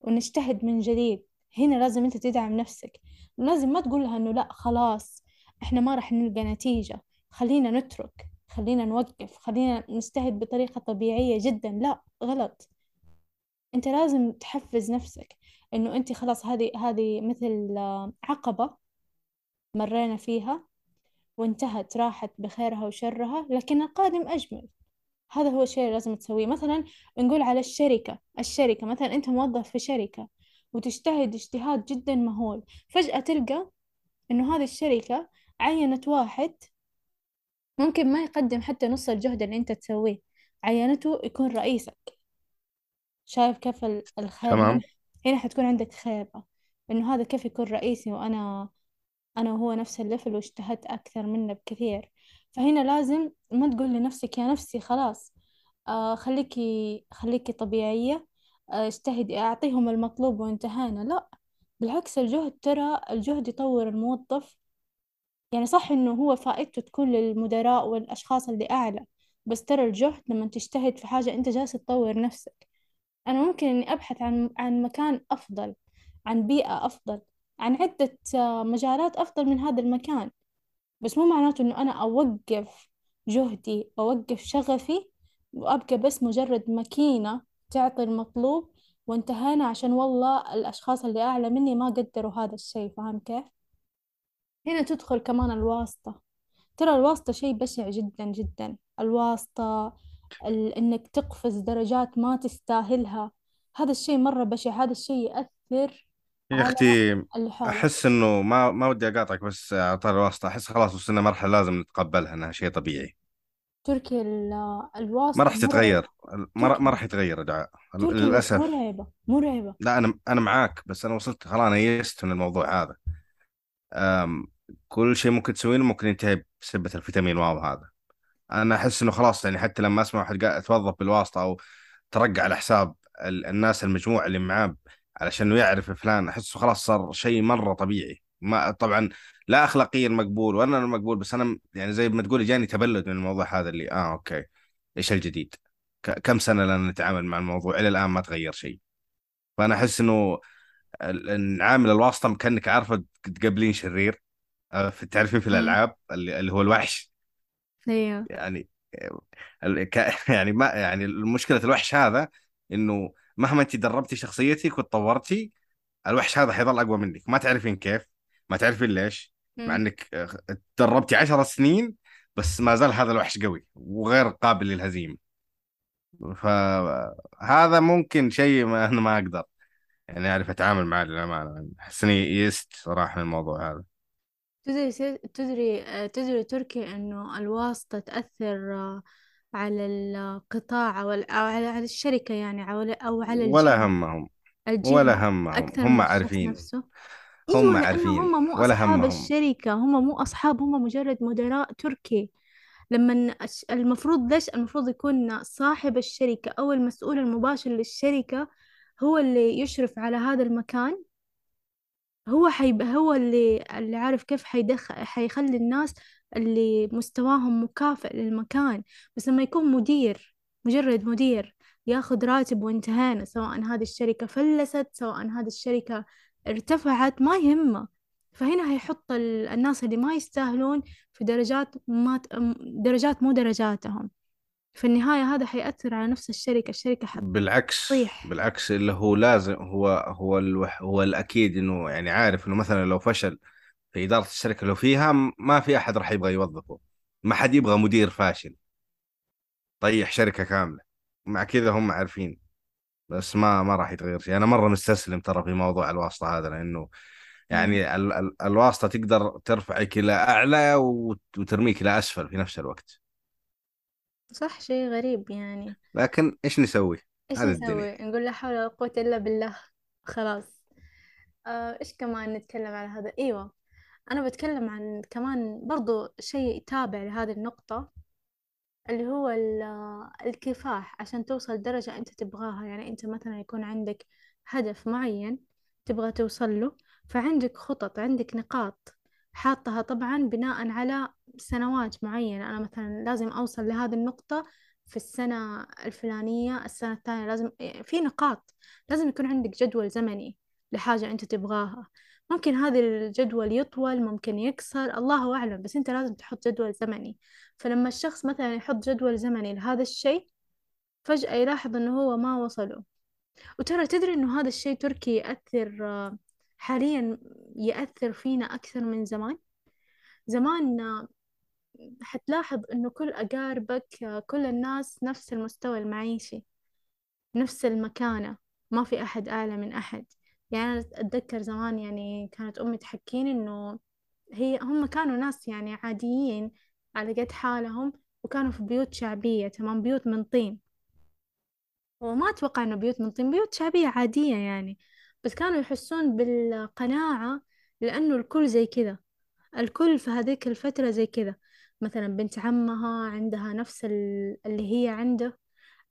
ونجتهد 0.00 0.64
من 0.64 0.78
جديد. 0.80 1.27
هنا 1.58 1.74
لازم 1.74 2.04
أنت 2.04 2.16
تدعم 2.16 2.56
نفسك. 2.56 3.00
لازم 3.38 3.68
ما 3.68 3.80
تقول 3.80 4.02
لها 4.02 4.16
إنه 4.16 4.30
لأ 4.32 4.48
خلاص 4.50 5.24
إحنا 5.62 5.80
ما 5.80 5.94
راح 5.94 6.12
نلقى 6.12 6.44
نتيجة. 6.44 7.00
خلينا 7.30 7.70
نترك 7.70 8.28
خلينا 8.48 8.84
نوقف 8.84 9.36
خلينا 9.36 9.84
نجتهد 9.90 10.38
بطريقة 10.38 10.78
طبيعية 10.80 11.38
جدا. 11.42 11.68
لا 11.70 12.02
غلط. 12.24 12.68
أنت 13.74 13.88
لازم 13.88 14.32
تحفز 14.32 14.90
نفسك 14.90 15.36
إنه 15.74 15.96
أنت 15.96 16.12
خلاص 16.12 16.46
هذه 16.46 16.70
هذه 16.76 17.20
مثل 17.20 17.74
آه، 17.78 18.12
عقبة 18.24 18.70
مرينا 19.74 20.16
فيها 20.16 20.64
وانتهت 21.36 21.96
راحت 21.96 22.30
بخيرها 22.38 22.86
وشرها 22.86 23.46
لكن 23.50 23.82
القادم 23.82 24.28
أجمل. 24.28 24.68
هذا 25.30 25.50
هو 25.50 25.62
الشيء 25.62 25.82
اللي 25.82 25.92
لازم 25.92 26.14
تسويه. 26.14 26.46
مثلا 26.46 26.84
نقول 27.18 27.42
على 27.42 27.60
الشركة 27.60 28.18
الشركة 28.38 28.86
مثلا 28.86 29.14
أنت 29.14 29.28
موظف 29.28 29.70
في 29.70 29.78
شركة. 29.78 30.28
وتجتهد 30.72 31.34
اجتهاد 31.34 31.84
جدا 31.84 32.14
مهول. 32.14 32.62
فجأة 32.88 33.20
تلقى 33.20 33.70
إنه 34.30 34.56
هذه 34.56 34.64
الشركة 34.64 35.28
عينت 35.60 36.08
واحد 36.08 36.54
ممكن 37.78 38.12
ما 38.12 38.22
يقدم 38.22 38.60
حتى 38.60 38.88
نص 38.88 39.08
الجهد 39.08 39.42
اللي 39.42 39.56
أنت 39.56 39.72
تسويه. 39.72 40.18
عينته 40.64 41.20
يكون 41.24 41.56
رئيسك. 41.56 42.18
شايف 43.26 43.58
كيف 43.58 43.84
الخير 44.18 44.50
تمام. 44.50 44.80
هنا 45.26 45.36
حتكون 45.36 45.64
عندك 45.64 45.92
خيبة. 45.92 46.42
إنه 46.90 47.14
هذا 47.14 47.22
كيف 47.22 47.44
يكون 47.44 47.66
رئيسي 47.66 48.12
وأنا 48.12 48.68
أنا 49.36 49.52
وهو 49.52 49.72
نفس 49.72 50.00
الليفل 50.00 50.34
واجتهدت 50.34 50.86
أكثر 50.86 51.26
منه 51.26 51.52
بكثير. 51.52 52.10
فهنا 52.52 52.80
لازم 52.80 53.30
ما 53.50 53.70
تقول 53.70 53.88
لنفسك 53.88 54.38
يا 54.38 54.46
نفسي 54.46 54.80
خلاص 54.80 55.34
آه 55.88 56.14
خليكي 56.14 57.04
خليكي 57.10 57.52
طبيعية. 57.52 58.26
اجتهدي 58.70 59.38
أعطيهم 59.38 59.88
المطلوب 59.88 60.40
وانتهينا. 60.40 61.00
لا 61.00 61.28
بالعكس 61.80 62.18
الجهد 62.18 62.52
ترى 62.62 63.00
الجهد 63.10 63.48
يطور 63.48 63.88
الموظف. 63.88 64.56
يعني 65.52 65.66
صح 65.66 65.90
إنه 65.92 66.10
هو 66.12 66.36
فائدته 66.36 66.82
تكون 66.82 67.12
للمدراء 67.12 67.88
والأشخاص 67.88 68.48
اللي 68.48 68.68
أعلى 68.70 69.04
بس 69.46 69.64
ترى 69.64 69.84
الجهد 69.86 70.22
لما 70.28 70.46
تجتهد 70.48 70.98
في 70.98 71.06
حاجة 71.06 71.34
أنت 71.34 71.48
جالس 71.48 71.72
تطور 71.72 72.20
نفسك. 72.20 72.68
أنا 73.28 73.42
ممكن 73.42 73.66
إني 73.66 73.92
أبحث 73.92 74.22
عن 74.22 74.50
عن 74.58 74.82
مكان 74.82 75.20
أفضل 75.30 75.74
عن 76.26 76.46
بيئة 76.46 76.86
أفضل 76.86 77.20
عن 77.60 77.76
عدة 77.82 78.18
آه، 78.34 78.62
مجالات 78.64 79.16
أفضل 79.16 79.46
من 79.46 79.60
هذا 79.60 79.80
المكان. 79.82 80.30
بس 81.00 81.18
مو 81.18 81.26
معناته 81.26 81.62
إنه 81.62 81.82
أنا 81.82 81.92
أوقف 81.92 82.88
جهدي 83.28 83.90
أوقف 83.98 84.40
شغفي 84.42 85.10
وأبقى 85.52 85.98
بس 85.98 86.22
مجرد 86.22 86.70
ماكينة 86.70 87.42
تعطي 87.70 88.02
المطلوب 88.02 88.70
وانتهينا 89.06 89.66
عشان 89.66 89.92
والله 89.92 90.54
الأشخاص 90.54 91.04
اللي 91.04 91.22
أعلى 91.22 91.50
مني 91.50 91.74
ما 91.74 91.88
قدروا 91.88 92.32
هذا 92.32 92.54
الشيء 92.54 92.92
فاهم 92.96 93.18
كيف؟ 93.18 93.44
هنا 94.66 94.82
تدخل 94.82 95.18
كمان 95.18 95.50
الواسطة. 95.50 96.20
ترى 96.76 96.94
الواسطة 96.96 97.32
شيء 97.32 97.54
بشع 97.54 97.90
جدا 97.90 98.24
جدا. 98.24 98.76
الواسطة 99.00 99.96
ال... 100.44 100.74
إنك 100.74 101.08
تقفز 101.08 101.56
درجات 101.56 102.18
ما 102.18 102.36
تستاهلها. 102.36 103.30
هذا 103.76 103.90
الشيء 103.90 104.18
مرة 104.18 104.44
بشع 104.44 104.70
هذا 104.70 104.90
الشيء 104.90 105.30
يأثر 105.30 106.08
يا 106.50 106.56
على 106.56 106.62
أختي 106.62 107.12
اللي 107.12 107.50
حولك 107.50 107.72
أحس 107.72 108.06
إنه 108.06 108.42
ما 108.42 108.70
ما 108.70 108.88
ودي 108.88 109.08
أقاطعك 109.08 109.44
بس 109.44 109.72
اعطى 109.72 110.10
الواسطة 110.10 110.48
أحس 110.48 110.66
خلاص 110.66 110.94
وصلنا 110.94 111.20
مرحلة 111.20 111.50
لازم 111.50 111.80
نتقبلها 111.80 112.34
إنها 112.34 112.52
شيء 112.52 112.68
طبيعي. 112.68 113.17
تركي 113.84 114.20
ال... 114.20 114.50
ما 114.50 114.90
الواسطة 114.96 115.42
راح 115.42 115.52
مرعبة 115.52 115.66
تتغير 115.66 116.06
ما 116.54 116.68
راح- 116.68 116.80
ما 116.80 116.90
تركي 116.90 116.90
راح 116.90 117.02
يتغير 117.02 117.38
يا 117.38 117.44
دعاء. 117.44 117.70
للأسف. 117.94 118.56
مرعبة 118.60 119.06
مرعبة. 119.26 119.74
لا 119.80 119.98
أنا 119.98 120.14
أنا 120.28 120.40
معاك 120.40 120.82
بس 120.86 121.04
أنا 121.04 121.14
وصلت 121.14 121.48
خلاص 121.48 121.60
أنا 121.60 121.76
يئست 121.76 122.24
من 122.24 122.32
الموضوع 122.32 122.82
هذا. 122.82 122.96
أم 123.94 124.46
كل 124.88 125.16
شيء 125.16 125.30
ممكن 125.30 125.52
تسوينه 125.52 125.84
ممكن 125.84 126.06
ينتهي 126.06 126.42
بسبة 126.60 126.90
الفيتامين 126.94 127.36
واو 127.36 127.58
هذا. 127.58 127.88
أنا 128.52 128.74
أحس 128.74 129.02
إنه 129.02 129.10
خلاص 129.10 129.44
يعني 129.44 129.58
حتى 129.58 129.82
لما 129.82 130.02
أسمع 130.02 130.20
واحد 130.20 130.44
قاعد 130.44 130.62
يتوظف 130.62 130.94
بالواسطة 130.98 131.42
أو 131.42 131.56
ترقى 132.10 132.40
على 132.40 132.56
حساب 132.56 132.94
ال- 133.24 133.46
الناس 133.46 133.84
المجموعه 133.84 134.26
اللي 134.26 134.38
معاه 134.38 134.76
علشان 135.20 135.46
انه 135.46 135.60
يعرف 135.60 135.90
فلان 135.90 136.28
أحسه 136.28 136.60
خلاص 136.60 136.84
صار 136.84 137.12
شيء 137.12 137.42
مرة 137.42 137.74
طبيعي. 137.74 138.22
ما 138.40 138.70
طبعا 138.70 139.08
لا 139.48 139.64
اخلاقيا 139.64 140.08
مقبول 140.08 140.56
ولا 140.56 140.78
أنا 140.78 140.86
مقبول 140.86 141.16
بس 141.16 141.34
أنا 141.34 141.58
يعني 141.74 141.92
زي 141.92 142.08
ما 142.08 142.22
تقول 142.22 142.44
جاني 142.46 142.66
تبلد 142.66 143.06
من 143.06 143.12
الموضوع 143.12 143.60
هذا 143.60 143.68
اللي 143.68 143.90
آه 143.90 144.12
أوكي. 144.12 144.44
إيش 144.96 145.12
الجديد؟ 145.12 145.54
كم 146.24 146.38
سنة 146.38 146.64
لنا 146.64 146.90
نتعامل 146.90 147.24
مع 147.24 147.38
الموضوع؟ 147.38 147.80
إلى 147.80 147.88
الآن 147.88 148.10
ما 148.10 148.20
تغير 148.20 148.52
شيء. 148.52 148.78
فأنا 149.58 149.74
أحس 149.74 150.00
إنه 150.00 150.40
ال- 151.02 151.30
إن 151.30 151.62
عامل 151.62 151.90
الواسطة 151.90 152.36
كأنك 152.36 152.68
عارفه 152.68 153.04
تقابلين 153.22 153.72
شرير 153.72 154.22
آه، 154.72 154.90
في 154.90 155.06
تعرفين 155.06 155.40
في. 155.40 155.46
الألعاب 155.46 155.94
اللي, 156.12 156.52
هو 156.52 156.62
الوحش. 156.62 157.12
أيوه. 157.88 158.26
يعني 158.30 158.68
يعني 160.28 160.52
ما 160.52 160.66
يعني 160.66 161.04
المشكلة 161.04 161.64
الوحش 161.64 161.94
هذا 161.94 162.28
إنه 162.72 163.12
مهما 163.36 163.62
انت 163.62 163.76
دربتي 163.76 164.16
شخصيتك 164.16 164.78
وتطورتي 164.78 165.52
الوحش 166.06 166.38
هذا 166.38 166.52
حيظل 166.52 166.78
أقوى 166.78 166.98
منك. 166.98 167.28
ما 167.28 167.38
تعرفين 167.38 167.76
كيف. 167.76 168.17
ما 168.50 168.56
تعرفين 168.56 168.90
ليش 168.90 169.34
مع. 169.56 169.76
إنك 169.76 170.06
آه، 170.14 170.28
تدربتي 170.76 171.16
عشر 171.16 171.42
سنين 171.42 171.94
بس 172.36 172.60
ما 172.60 172.74
زال 172.76 172.92
هذا 172.92 173.12
الوحش 173.12 173.38
قوي 173.38 173.66
وغير 173.74 174.28
قابل 174.28 174.66
للهزيمة. 174.66 175.16
فهذا 176.36 177.80
ممكن 177.80 178.30
شيء 178.30 178.64
ما 178.66 178.84
أنا 178.88 179.00
ما 179.00 179.14
أقدر 179.18 179.42
يعني 180.08 180.28
أعرف 180.28 180.50
أتعامل 180.50 180.86
معه 180.86 181.04
للأمانة. 181.04 181.68
احس 181.80 182.04
اني 182.04 182.14
يست 182.14 182.72
صراحة 182.76 183.16
من 183.16 183.22
الموضوع 183.22 183.70
هذا. 183.72 183.84
تدري 184.64 184.92
تدري 185.34 185.82
آه، 185.82 186.06
تدري 186.06 186.44
تركي 186.44 186.94
إنه 186.94 187.38
الواسطة 187.38 187.98
تأثر 187.98 188.74
آه، 188.74 189.02
على 189.54 189.86
القطاع 189.86 191.02
أو 191.02 191.10
على 191.30 191.78
الشركة 191.78 192.34
يعني 192.34 192.62
أو 193.06 193.22
على 193.22 193.44
ولا 193.52 193.86
همهم. 193.86 194.28
ولا 194.86 195.28
همهم. 195.28 195.70
هم 195.78 196.00
عارفين. 196.00 196.50
نفسه؟ 196.50 196.84
هم 197.50 197.76
أيوة 197.76 197.86
عارفين 197.86 198.08
هم 198.08 198.44
مو 198.44 198.62
ولا 198.62 198.74
أصحاب 198.74 198.88
همهم. 198.88 199.04
الشركة 199.04 199.72
هم 199.74 200.04
مو 200.04 200.16
أصحاب 200.22 200.62
هم 200.62 200.82
مجرد 200.82 201.18
مدراء 201.20 201.72
تركي. 201.72 202.30
لما 202.90 203.34
المفروض 203.70 204.32
ليش 204.32 204.48
المفروض 204.48 204.88
يكون 204.88 205.42
صاحب 205.42 205.96
الشركة 205.98 206.50
أو 206.58 206.72
المسؤول 206.72 207.18
المباشر 207.18 207.70
للشركة 207.70 208.48
هو 209.02 209.18
اللي 209.18 209.60
يشرف 209.60 209.98
على 209.98 210.16
هذا 210.16 210.42
المكان؟ 210.42 211.02
هو 212.28 212.48
حيبقى 212.48 212.96
هو 212.96 213.14
اللي 213.14 213.64
اللي 213.78 213.96
عارف 213.96 214.22
كيف 214.22 214.44
حيدخل 214.44 214.94
حيخلي 214.94 215.56
الناس 215.56 215.94
اللي 216.36 216.88
مستواهم 216.92 217.62
مكافئ 217.64 218.16
للمكان. 218.16 218.82
بس 219.16 219.28
لما 219.28 219.42
يكون 219.42 219.72
مدير 219.72 220.34
مجرد 220.64 221.04
مدير 221.04 221.54
ياخذ 221.86 222.24
راتب 222.26 222.62
وانتهينا 222.62 223.24
سواء 223.24 223.60
هذه 223.60 223.82
الشركة 223.82 224.26
فلست 224.26 224.86
سواء 224.92 225.26
هذه 225.26 225.46
الشركة 225.46 226.04
ارتفعت 226.48 227.22
ما 227.22 227.36
يهمه. 227.36 227.88
فهنا 228.32 228.72
هيحط 228.72 229.12
ال- 229.12 229.48
الناس 229.48 229.84
اللي 229.84 229.96
ما 229.96 230.14
يستاهلون 230.14 230.82
في 231.12 231.24
درجات 231.24 231.74
ما 231.88 232.20
درجات 232.60 233.22
مو 233.22 233.32
درجاتهم. 233.32 234.10
في 234.74 234.86
النهاية 234.86 235.22
هذا 235.22 235.46
حيأثر 235.46 235.94
على 235.94 236.06
نفس 236.12 236.30
الشركة 236.30 236.70
الشركة 236.70 237.08
بالعكس 237.20 237.84
حتطيح 237.84 238.26
بالعكس 238.26 238.70
اللي 238.72 238.92
هو 238.92 239.16
لازم 239.16 239.54
هو 239.54 239.88
هو 240.08 240.38
الوح 240.38 240.82
هو 240.82 241.02
الأكيد 241.02 241.56
إنه 241.56 241.90
يعني 241.90 242.10
عارف 242.10 242.46
إنه 242.46 242.54
مثلا 242.56 242.84
لو 242.84 242.98
فشل 242.98 243.38
في 243.92 244.04
إدارة 244.04 244.24
الشركة 244.24 244.66
لو 244.66 244.74
فيها 244.74 245.12
ما 245.38 245.60
في 245.60 245.76
أحد 245.76 245.98
راح 245.98 246.12
يبغى 246.12 246.32
يوظفه. 246.32 246.78
ما 247.22 247.34
حد 247.34 247.54
يبغى 247.54 247.78
مدير 247.78 248.10
فاشل. 248.10 248.54
طيح 249.80 250.12
شركة 250.12 250.44
كاملة. 250.44 250.78
مع 251.26 251.44
كذا 251.44 251.70
هم 251.70 251.90
عارفين. 251.90 252.38
بس 253.08 253.36
ما 253.36 253.62
ما 253.62 253.76
راح 253.76 253.92
يتغير 253.92 254.18
شيء. 254.18 254.36
أنا 254.36 254.46
مرة 254.46 254.68
مستسلم 254.68 255.20
ترى 255.20 255.42
في 255.42 255.52
موضوع 255.52 255.90
الواسطة 255.90 256.38
هذا 256.38 256.48
لأنه. 256.48 256.88
يعني 257.50 257.94
ال 257.96 258.12
ال 258.12 258.42
الواسطة 258.42 258.88
تقدر 258.88 259.38
ترفعك 259.44 259.98
إلى 259.98 260.12
أعلى 260.12 260.74
وت- 260.74 261.38
وترميك 261.38 261.82
إلى 261.82 261.98
أسفل 261.98 262.28
في 262.28 262.36
نفس 262.36 262.58
الوقت. 262.58 263.00
صح 264.32 264.60
شيء 264.60 264.88
غريب 264.88 265.30
يعني. 265.30 265.76
لكن 265.94 266.38
إيش 266.44 266.60
نسوي؟ 266.60 266.98
إيش 267.30 267.38
هذه 267.38 267.50
نسوي؟ 267.50 267.68
الدنيا 267.68 268.08
نقول 268.08 268.24
لا 268.24 268.32
حول 268.32 268.50
ولا 268.50 268.68
قوة 268.68 268.92
إلا 268.96 269.18
بالله. 269.18 269.56
خلاص. 270.04 270.62
آه، 271.46 271.78
إيش 271.80 271.94
كمان 271.94 272.32
نتكلم 272.32 272.74
على 272.74 272.88
هذا؟ 272.88 273.12
إيوه. 273.18 273.52
أنا 274.10 274.26
بتكلم 274.26 274.68
عن 274.68 275.02
كمان 275.10 275.60
برضو 275.66 276.08
شيء 276.20 276.64
تابع 276.66 277.02
لهذه 277.02 277.32
النقطة. 277.32 277.90
اللي 278.90 279.06
هو 279.06 279.28
ال- 279.30 279.62
الكفاح 280.26 280.96
عشان 281.00 281.24
توصل 281.26 281.52
لدرجة 281.52 281.96
أنت 281.98 282.08
تبغاها. 282.08 282.64
يعني 282.66 282.88
أنت 282.88 283.06
مثلا 283.06 283.40
يكون 283.40 283.64
عندك 283.64 284.06
هدف 284.48 284.86
معين 284.88 285.38
تبغى 285.84 286.12
توصل 286.12 286.60
له 286.60 286.76
فعندك 287.08 287.56
خطط 287.56 287.98
عندك 287.98 288.36
نقاط 288.36 288.94
حاطها 289.32 289.82
طبعا 289.82 290.18
بناء 290.22 290.68
على 290.70 291.08
سنوات 291.38 292.04
معينة. 292.04 292.50
أنا 292.50 292.60
مثلا 292.60 293.04
لازم 293.04 293.28
أوصل 293.28 293.68
لهذه 293.68 293.94
النقطة 293.94 294.44
في 294.86 294.96
السنة 294.96 295.66
الفلانية 295.86 296.64
السنة 296.64 296.92
الثانية 296.92 297.26
لازم 297.26 297.50
في 297.82 298.00
نقاط 298.00 298.54
لازم 298.88 299.08
يكون 299.08 299.26
عندك 299.26 299.50
جدول 299.62 299.90
زمني 299.90 300.36
لحاجة 300.72 301.10
أنت 301.10 301.24
تبغاها. 301.24 301.86
ممكن 302.30 302.54
هذا 302.54 302.78
الجدول 302.78 303.52
يطول 303.52 304.02
ممكن 304.02 304.38
يقصر 304.38 304.84
الله 304.84 305.36
أعلم 305.36 305.62
بس 305.62 305.76
أنت 305.76 305.90
لازم 305.90 306.14
تحط 306.14 306.48
جدول 306.48 306.74
زمني. 306.74 307.18
فلما 307.58 307.88
الشخص 307.88 308.24
مثلا 308.26 308.54
يحط 308.54 308.88
جدول 308.88 309.18
زمني 309.18 309.54
لهذا 309.54 309.82
الشيء 309.82 310.26
فجأة 311.04 311.34
يلاحظ 311.34 311.76
إنه 311.76 312.00
هو 312.00 312.16
ما 312.16 312.36
وصله. 312.36 312.84
وترى 313.58 313.86
تدري 313.86 314.14
إنه 314.14 314.40
هذا 314.40 314.48
الشيء 314.48 314.76
تركي 314.76 315.16
يأثر 315.16 315.78
آه، 315.82 316.18
حاليا 316.58 317.18
يأثر 317.56 318.12
فينا 318.12 318.44
أكثر 318.46 318.84
من 318.84 319.04
زمان؟ 319.04 319.38
زمان 320.26 320.80
آه، 320.80 321.08
حتلاحظ 322.02 322.62
إنه 322.72 322.90
كل 322.90 323.10
أقاربك 323.10 324.02
آه، 324.02 324.20
كل 324.20 324.46
الناس 324.46 325.02
نفس 325.02 325.32
المستوى 325.32 325.78
المعيشي 325.78 326.44
نفس 327.34 327.64
المكانة 327.64 328.36
ما 328.70 328.84
في 328.84 329.02
أحد 329.02 329.28
أعلى 329.28 329.56
من 329.56 329.72
أحد. 329.72 330.06
يعني 330.50 330.64
أنا 330.72 330.80
أتذكر 330.94 331.42
زمان 331.42 331.78
يعني 331.78 332.28
كانت 332.32 332.58
أمي 332.58 332.76
تحكيني 332.78 333.30
إنه 333.32 333.78
هي 334.32 334.58
هم 334.62 334.86
كانوا 334.86 335.16
ناس 335.16 335.48
يعني 335.48 335.74
عاديين 335.74 336.52
على 336.94 337.12
قد 337.22 337.32
حالهم 337.32 337.92
وكانوا 338.22 338.50
في 338.52 338.62
بيوت 338.62 338.94
شعبية 338.94 339.48
تمام؟ 339.48 339.82
بيوت 339.82 340.06
من 340.06 340.24
طين. 340.24 340.60
وما 342.00 342.30
أتوقع 342.30 342.62
إنه 342.62 342.76
بيوت 342.76 343.00
من 343.00 343.10
طين 343.10 343.30
بيوت 343.30 343.54
شعبية 343.54 343.88
عادية 343.88 344.36
يعني. 344.36 344.78
بس 345.24 345.34
كانوا 345.34 345.60
يحسون 345.60 346.16
بالقناعة 346.16 347.42
لأنه 347.80 348.16
الكل 348.16 348.48
زي 348.48 348.66
كذا. 348.66 348.98
الكل 349.58 349.98
في 349.98 350.10
هذيك 350.10 350.48
الفترة 350.48 350.90
زي 350.90 351.06
كذا. 351.06 351.34
مثلا 351.80 352.08
بنت 352.08 352.38
عمها 352.38 353.10
عندها 353.10 353.52
نفس 353.52 353.84
اللي 353.84 354.72
هي 354.72 354.88
عنده 354.88 355.38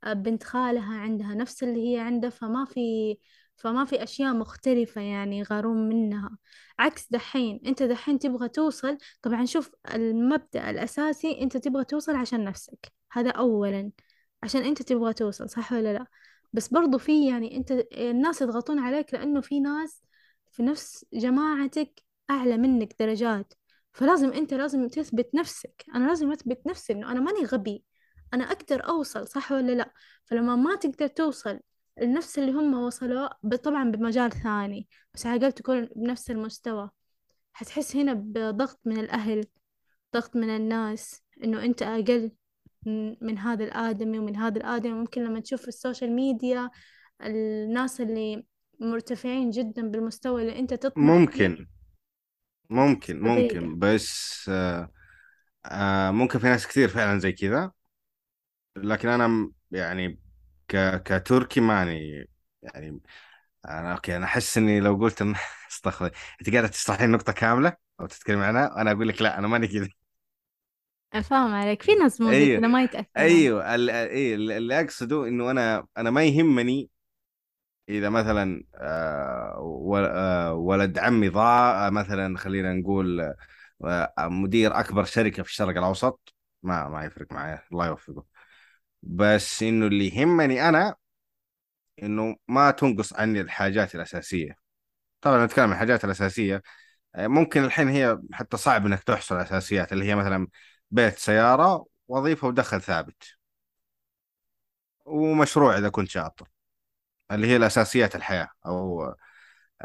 بنت 0.08 0.43
خالها 0.43 1.00
عندها 1.00 1.34
نفس 1.36 1.63
اللي 1.63 1.93
هي 1.96 2.00
عنده 2.00 2.30
فما 2.30 2.65
في 2.65 3.17
فما 3.58 3.86
في 3.86 4.04
أشياء 4.04 4.34
مختلفة 4.34 5.02
يعني 5.02 5.39
يغارون 5.39 5.89
منها. 5.89 6.38
عكس 6.80 7.08
دحين 7.12 7.62
أنت 7.65 7.84
دحين 7.84 8.20
تبغى 8.20 8.50
توصل 8.50 8.98
طبعا 9.22 9.46
شوف 9.46 9.72
المبدأ 9.93 10.70
الأساسي 10.70 11.41
أنت 11.41 11.58
تبغى 11.58 11.84
توصل 11.84 12.15
عشان 12.15 12.43
نفسك. 12.43 12.93
هذا 13.12 13.30
أولا 13.32 13.91
عشان 14.43 14.62
أنت 14.62 14.82
تبغى 14.82 15.13
توصل 15.13 15.50
صح 15.50 15.74
ولا 15.74 15.93
لا؟ 15.93 16.08
بس 16.54 16.67
برضو 16.67 16.98
في 16.98 17.28
يعني 17.30 17.58
أنت 17.58 17.72
الناس 17.93 18.41
يضغطون 18.41 18.80
عليك 18.80 19.13
لأنه 19.13 19.41
في 19.41 19.60
ناس 19.60 20.04
في 20.52 20.63
نفس 20.63 21.06
جماعتك 21.13 22.04
أعلى 22.30 22.58
منك 22.58 22.96
درجات. 23.00 23.54
فلازم 23.93 24.34
أنت 24.34 24.54
لازم 24.54 24.88
تثبت 24.88 25.36
نفسك. 25.36 25.86
أنا 25.96 26.08
لازم 26.08 26.32
أثبت 26.32 26.67
نفسي 26.67 26.93
إنه 26.93 27.12
أنا 27.12 27.20
ماني 27.20 27.46
غبي. 27.46 27.84
أنا 28.34 28.43
أقدر 28.43 28.88
أوصل 28.89 29.28
صح 29.28 29.52
ولا 29.52 29.72
لا؟ 29.72 29.93
فلما 30.26 30.56
ما 30.56 30.76
تقدر 30.76 31.08
توصل 31.08 31.60
لنفس 32.01 32.39
اللي 32.39 32.51
هم 32.51 32.73
وصلوا 32.73 33.55
طبعا 33.63 33.91
بمجال 33.91 34.31
ثاني 34.31 34.88
بس 35.13 35.25
على 35.25 35.36
الأقل 35.36 35.51
تكون 35.51 35.89
بنفس 35.95 36.31
المستوى. 36.31 36.89
حتحس 37.53 37.95
هنا 37.95 38.13
بضغط 38.13 38.79
من 38.86 38.99
الأهل 38.99 39.45
ضغط 40.13 40.36
من 40.36 40.49
الناس 40.49 41.23
إنه 41.43 41.65
أنت 41.65 41.81
أقل 41.81 42.31
من 43.21 43.38
هذا 43.38 43.63
الآدمي 43.63 44.19
ومن 44.19 44.36
هذا 44.36 44.57
الآدمي. 44.57 44.93
ممكن 44.93 45.23
لما 45.23 45.39
تشوف 45.39 45.62
في 45.62 45.67
السوشيال 45.67 46.12
ميديا 46.12 46.69
الناس 47.21 48.01
اللي 48.01 48.45
مرتفعين 48.79 49.49
جدا 49.49 49.88
بالمستوى 49.88 50.41
اللي 50.41 50.60
أنت 50.60 50.73
تطمح 50.73 51.03
ممكن. 51.03 51.67
ممكن 52.69 53.21
ممكن. 53.21 53.79
بس 53.79 54.45
آه 54.49 54.91
آه 55.65 56.12
ممكن 56.12 56.39
في 56.39 56.45
ناس 56.47 56.67
كثير 56.67 56.88
فعلا 56.88 57.19
زي 57.19 57.31
كذا. 57.31 57.71
لكن 58.77 59.10
أنا 59.10 59.51
يعني 59.71 60.27
ك... 60.67 61.03
كتركي 61.03 61.62
ماني 61.62 62.27
يعني 62.62 63.01
أنا 63.65 63.93
أوكي 63.93 64.17
أنا 64.17 64.25
أحس 64.25 64.58
إني 64.58 64.80
لو 64.80 64.95
قلت 64.95 65.21
إن... 65.21 65.36
استغفر 65.71 66.12
أنت 66.41 66.49
قاعدة 66.51 66.67
تشرحين 66.67 67.12
نقطه 67.12 67.34
كاملة 67.34 67.73
أو 68.01 68.06
تتكلم 68.08 68.39
عنها 68.41 68.82
أنا 68.82 68.91
أقول 68.91 69.08
لك 69.08 69.21
لا 69.21 69.39
أنا 69.39 69.47
ماني 69.47 69.67
كذا 69.67 69.89
افهم 71.13 71.53
عليك. 71.53 71.82
في 71.84 71.95
ناس 71.95 72.21
مو 72.21 72.34
كذا 72.36 72.67
ما 72.67 72.84
يتاثر 72.84 73.08
أيوه 73.17 73.75
ال... 73.75 73.89
إيه 73.89 74.36
اللي 74.36 74.80
أقصده 74.82 75.27
إنه 75.27 75.51
أنا 75.51 75.88
أنا 75.97 76.10
ما 76.12 76.23
يهمني 76.23 76.89
إذا 77.89 78.10
مثلا 78.10 78.63
آه، 78.75 79.86
آه، 79.95 80.53
ولد 80.53 80.99
عمي 80.99 81.30
ضاع 81.30 81.89
مثلا 81.89 82.38
خلينا 82.38 82.73
نقول 82.73 83.21
آه، 83.86 84.13
مدير 84.19 84.80
أكبر 84.80 85.03
شركة 85.03 85.43
في 85.43 85.49
الشرق 85.49 85.77
الأوسط 85.77 86.34
ما 86.63 86.89
ما 86.89 87.06
يفرق 87.06 87.32
معي 87.34 87.60
الله 87.71 87.88
يوفقه. 87.88 88.25
بس 89.08 89.63
إنه 89.63 89.88
اللي 89.88 90.08
يهمني 90.08 90.70
أنا 90.70 90.96
إنه 92.04 92.36
ما 92.48 92.72
تنقص 92.72 93.13
عني 93.13 93.41
الحاجات 93.41 93.96
الأساسية. 93.96 94.58
طبعا 95.22 95.46
نتكلم 95.46 95.65
عن 95.65 95.72
الحاجات 95.72 96.06
الأساسية. 96.06 96.62
ممكن 97.17 97.63
الحين 97.63 97.88
هي 97.89 98.20
حتى 98.34 98.58
صعب 98.58 98.86
إنك 98.86 99.04
تحصل 99.04 99.36
الاساسيات 99.36 99.93
اللي 99.93 100.06
هي 100.06 100.15
مثلا 100.15 100.48
بيت 100.91 101.17
سيارة 101.17 101.86
وظيفة 102.08 102.48
ودخل 102.48 102.82
ثابت. 102.82 103.24
ومشروع 105.06 105.78
إذا 105.78 105.89
كنت 105.89 106.10
شاطر. 106.10 106.48
اللي 107.32 107.48
هي 107.48 107.56
الأساسيات 107.58 108.15
الحياة 108.15 108.50
أو 108.65 109.15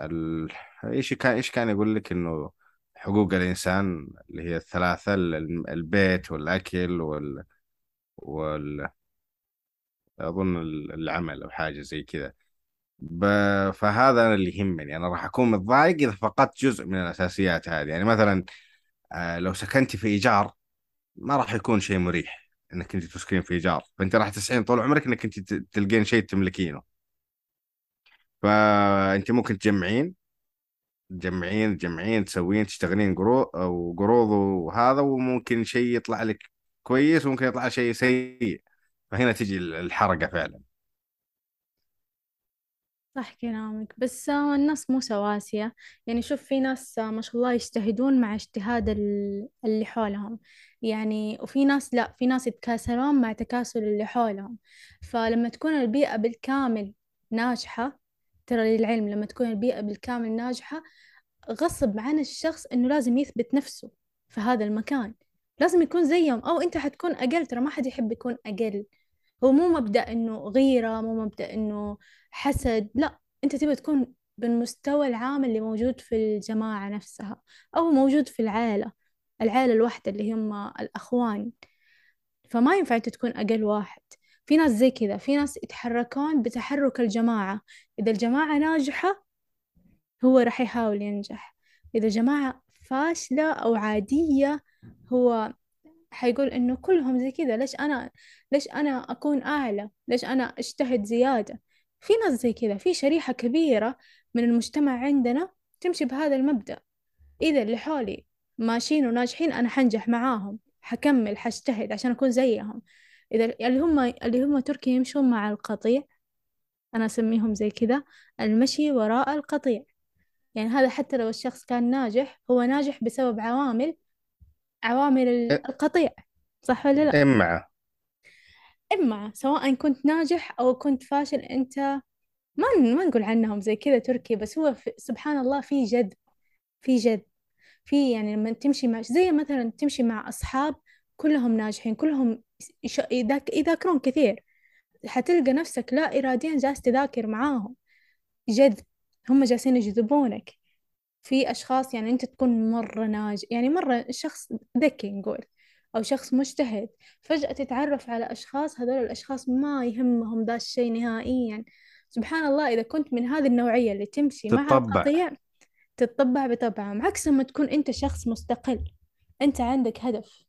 ال... 0.01 0.49
إيش 0.85 1.15
كان 1.15 1.37
إيش 1.37 1.51
كان 1.51 1.69
يقول 1.71 1.95
لك 1.97 2.13
إنه 2.13 2.53
حقوق 2.97 3.35
الإنسان؟ 3.35 4.09
اللي 4.31 4.43
هي 4.45 4.57
الثلاثة 4.57 5.15
البيت 5.15 6.33
والأكل 6.33 7.01
وال 7.01 7.45
وال 8.17 8.89
أظن 10.29 10.57
العمل 10.95 11.43
أو 11.43 11.51
حاجة 11.51 11.81
زي 11.81 12.03
كذا. 12.03 12.33
ب... 12.99 13.25
فهذا 13.71 14.27
أنا 14.27 14.35
اللي 14.35 14.59
يهمني. 14.59 14.97
أنا 14.97 15.09
راح 15.09 15.25
أكون 15.25 15.51
متضايق 15.51 15.97
إذا 15.97 16.13
فقدت 16.13 16.65
جزء 16.65 16.87
من 16.87 16.97
الأساسيات 17.03 17.69
هذه. 17.69 17.89
يعني 17.89 18.05
مثلا 18.05 18.45
آه، 19.13 19.39
لو 19.39 19.55
سكنتي 19.55 19.99
في 19.99 20.09
إيجار 20.09 20.55
ما 21.17 21.37
راح 21.37 21.55
يكون 21.55 21.81
شيء 21.81 21.99
مريح 21.99 22.51
إنك 22.75 22.95
أنت 22.95 23.05
تسكنين 23.05 23.43
في 23.43 23.55
إيجار. 23.55 23.83
فأنت 23.99 24.17
راح 24.17 24.29
تسعين 24.29 24.65
طول 24.65 24.81
عمرك 24.81 25.07
إنك 25.07 25.25
أنت 25.25 25.55
تلقين 25.55 26.05
شيء 26.05 26.23
تملكينه. 26.25 26.83
فانت 28.43 29.31
ممكن 29.31 29.59
تجمعين 29.59 30.15
تجمعين 31.11 31.79
تجمعين 31.79 32.25
تسوين 32.25 32.67
تشتغلين 32.67 33.15
قروض 33.15 33.57
أو 33.57 33.95
قروض 33.99 34.29
وهذا 34.31 35.01
وممكن 35.01 35.65
شيء 35.65 35.97
يطلع 35.97 36.23
لك 36.23 36.39
كويس 36.83 37.27
وممكن 37.27 37.47
يطلع 37.47 37.69
شيء 37.69 37.93
سيء. 37.93 38.63
فهنا 39.13 39.33
تجي 39.33 39.59
الحرقة 39.59 40.27
فعلا. 40.27 40.61
صح 43.17 43.35
كلامك 43.35 43.95
بس 43.99 44.29
آه، 44.29 44.55
الناس 44.55 44.91
مو 44.91 45.01
سواسية. 45.01 45.75
يعني 46.07 46.23
شوف 46.23 46.43
في 46.43 46.61
ناس 46.61 46.99
آه، 46.99 47.11
ما 47.11 47.23
شاء 47.23 47.37
الله 47.37 47.53
يجتهدون 47.53 48.21
مع 48.21 48.35
اجتهاد 48.35 48.89
اللي 49.65 49.85
حولهم. 49.85 50.39
يعني 50.83 51.39
وفي 51.43 51.65
ناس 51.65 51.95
لا 51.95 52.13
في 52.19 52.27
ناس 52.27 52.47
يتكاسلون 52.47 53.21
مع 53.21 53.33
تكاسل 53.33 53.85
اللي 53.85 54.07
حولهم. 54.07 54.59
فلما 55.03 55.49
تكون 55.49 55.73
البيئة 55.73 56.17
بالكامل 56.17 56.95
ناجحة 57.31 57.99
ترى 58.47 58.77
للعلم 58.79 59.09
لما 59.09 59.27
تكون 59.27 59.47
البيئة 59.47 59.81
بالكامل 59.81 60.33
ناجحة 60.37 60.83
غصب 61.51 61.99
عن 61.99 62.19
الشخص 62.19 62.67
إنه 62.67 62.89
لازم 62.89 63.19
يثبت 63.19 63.55
نفسه 63.55 63.91
في 64.29 64.41
هذا 64.41 64.65
المكان. 64.65 65.15
لازم 65.61 65.83
يكون 65.83 66.05
زيهم. 66.05 66.41
أو 66.41 66.61
أنت 66.61 66.77
حتكون 66.77 67.13
أقل 67.13 67.47
ترى 67.47 67.61
ما 67.61 67.71
حد 67.71 67.87
يحب 67.87 68.13
يكون 68.13 68.37
أقل. 68.47 68.85
هو 69.45 69.53
مو 69.53 69.69
مبدأ 69.69 70.01
إنه 70.13 70.39
غيرة 70.39 71.01
مو 71.01 71.25
مبدأ 71.25 71.55
إنه 71.55 71.99
حسد 72.31 72.91
لا 72.95 73.19
أنت 73.45 73.57
تبي 73.57 73.75
تكون 73.75 74.13
بالمستوى 74.39 75.07
العام 75.09 75.45
اللي 75.45 75.61
موجود 75.61 76.01
في 76.01 76.17
الجماعة 76.17 76.89
نفسها 76.89 77.41
أو 77.77 77.91
موجود 77.91 78.29
في 78.29 78.43
العائلة 78.43 78.93
العائلة 79.43 79.73
الواحدة 79.73 80.13
اللي 80.13 80.33
هم 80.33 80.53
الأخوان. 80.81 81.53
فما 82.51 82.77
ينفع 82.77 82.97
أنت 82.97 83.09
تكون 83.09 83.31
أقل 83.31 83.65
واحد. 83.65 84.03
في 84.47 84.57
ناس 84.57 84.71
زي 84.71 84.91
كذا 84.91 85.17
في 85.17 85.37
ناس 85.37 85.57
يتحركون 85.57 86.43
بتحرك 86.43 87.01
الجماعة. 87.01 87.61
إذا 87.99 88.11
الجماعة 88.11 88.59
ناجحة 88.59 89.25
هو 90.25 90.39
راح 90.39 90.61
يحاول 90.61 91.03
ينجح. 91.03 91.57
إذا 91.95 92.09
جماعة 92.09 92.63
فاشلة 92.83 93.53
أو 93.53 93.75
عادية 93.75 94.65
هو 95.13 95.53
حيقول 96.13 96.49
إنه 96.49 96.77
كلهم 96.77 97.19
زي 97.19 97.31
كذا 97.31 97.57
ليش 97.57 97.75
أنا 97.75 98.11
ليش 98.53 98.69
أنا 98.69 98.91
أكون 99.13 99.43
أعلى؟ 99.43 99.91
ليش 100.09 100.25
أنا 100.25 100.45
أجتهد 100.45 101.05
زيادة؟ 101.05 101.61
في 102.01 102.13
ناس 102.25 102.41
زي 102.41 102.53
كذا 102.53 102.77
في 102.77 102.95
شريحة 102.95 103.33
كبيرة 103.33 103.99
من 104.35 104.45
المجتمع 104.45 104.99
عندنا 105.05 105.53
تمشي 105.81 106.05
بهذا 106.05 106.37
المبدأ. 106.37 106.79
إذا 107.43 107.63
اللي 107.63 107.77
حولي 107.77 108.27
ماشيين 108.59 109.07
وناجحين 109.07 109.53
أنا 109.53 109.69
حنجح 109.69 110.09
معاهم 110.09 110.59
حكمل 110.81 111.39
حجتهد 111.39 111.93
عشان 111.93 112.11
أكون 112.11 112.31
زيهم. 112.31 112.83
إذا 113.33 113.45
اللي 113.45 113.81
هم 113.81 113.99
اللي 113.99 114.45
هم 114.45 114.59
تركي 114.61 114.91
يمشون 114.91 115.31
مع 115.31 115.51
القطيع 115.51 116.03
أنا 116.95 117.07
أسميهم 117.07 117.55
زي 117.55 117.71
كذا 117.71 118.03
المشي 118.41 118.93
وراء 118.93 119.35
القطيع. 119.35 119.85
يعني 120.55 120.69
هذا 120.69 120.89
حتى 120.89 121.17
لو 121.17 121.29
الشخص 121.29 121.65
كان 121.65 121.91
ناجح 121.91 122.41
هو 122.51 122.63
ناجح 122.63 123.05
بسبب 123.05 123.41
عوامل 123.41 123.97
عوامل 124.83 125.29
القطيع 125.53 126.11
صح 126.63 126.87
ولا 126.87 127.05
لا؟ 127.05 127.23
إما. 127.23 127.65
إما 128.93 129.33
سواء 129.35 129.75
كنت 129.75 130.07
ناجح 130.07 130.61
أو 130.61 130.75
كنت 130.75 131.03
فاشل 131.03 131.39
أنت 131.39 131.79
ما 132.57 132.67
ما 132.79 133.05
نقول 133.05 133.23
عنهم 133.23 133.61
زي 133.61 133.77
كذا 133.77 133.99
تركي 133.99 134.37
بس 134.37 134.59
هو 134.59 134.75
في 134.75 134.93
سبحان 134.97 135.39
الله 135.39 135.61
في 135.61 135.85
جد 135.85 136.15
في 136.81 136.97
جذب 136.97 137.23
في 137.85 138.13
يعني 138.13 138.37
لما 138.37 138.53
تمشي 138.53 138.89
مع 138.89 139.03
زي 139.03 139.33
مثلا 139.33 139.73
تمشي 139.79 140.03
مع 140.03 140.29
أصحاب 140.29 140.75
كلهم 141.17 141.57
ناجحين 141.57 141.95
كلهم 141.95 142.43
يذاكرون 143.53 143.99
كثير. 143.99 144.45
حتلقى 145.07 145.53
نفسك 145.53 145.93
لا 145.93 146.19
إراديا 146.19 146.59
جالس 146.59 146.81
تذاكر 146.81 147.27
معاهم. 147.27 147.77
جذب 148.49 148.81
هم 149.31 149.45
جالسين 149.45 149.77
يجذبونك. 149.77 150.51
في 151.23 151.51
أشخاص 151.51 151.95
يعني 151.95 152.11
أنت 152.11 152.25
تكون 152.25 152.71
مرة 152.71 153.07
ناج 153.07 153.45
يعني 153.51 153.69
مرة 153.69 154.07
شخص 154.11 154.49
ذكي 154.79 155.13
نقول 155.13 155.45
أو 155.97 156.03
شخص 156.03 156.35
مجتهد 156.35 156.89
فجأة 157.21 157.53
تتعرف 157.53 158.11
على 158.11 158.25
أشخاص 158.25 158.81
هذول 158.81 158.95
الأشخاص 158.95 159.49
ما 159.49 159.87
يهمهم 159.87 160.45
ذا 160.45 160.57
الشيء 160.57 160.93
نهائيا. 160.93 161.65
سبحان 162.11 162.47
الله 162.47 162.69
إذا 162.75 162.83
كنت 162.83 163.13
من 163.13 163.27
هذه 163.27 163.47
النوعية 163.47 163.93
اللي 163.93 164.07
تمشي 164.07 164.49
مع 164.49 164.79
القطيع 164.79 165.31
تتطبع 165.97 166.47
بطبعهم 166.47 167.03
عكس 167.03 167.29
ما 167.29 167.43
تكون 167.43 167.69
أنت 167.69 167.91
شخص 167.91 168.29
مستقل. 168.29 168.85
أنت 169.43 169.61
عندك 169.61 170.01
هدف. 170.01 170.45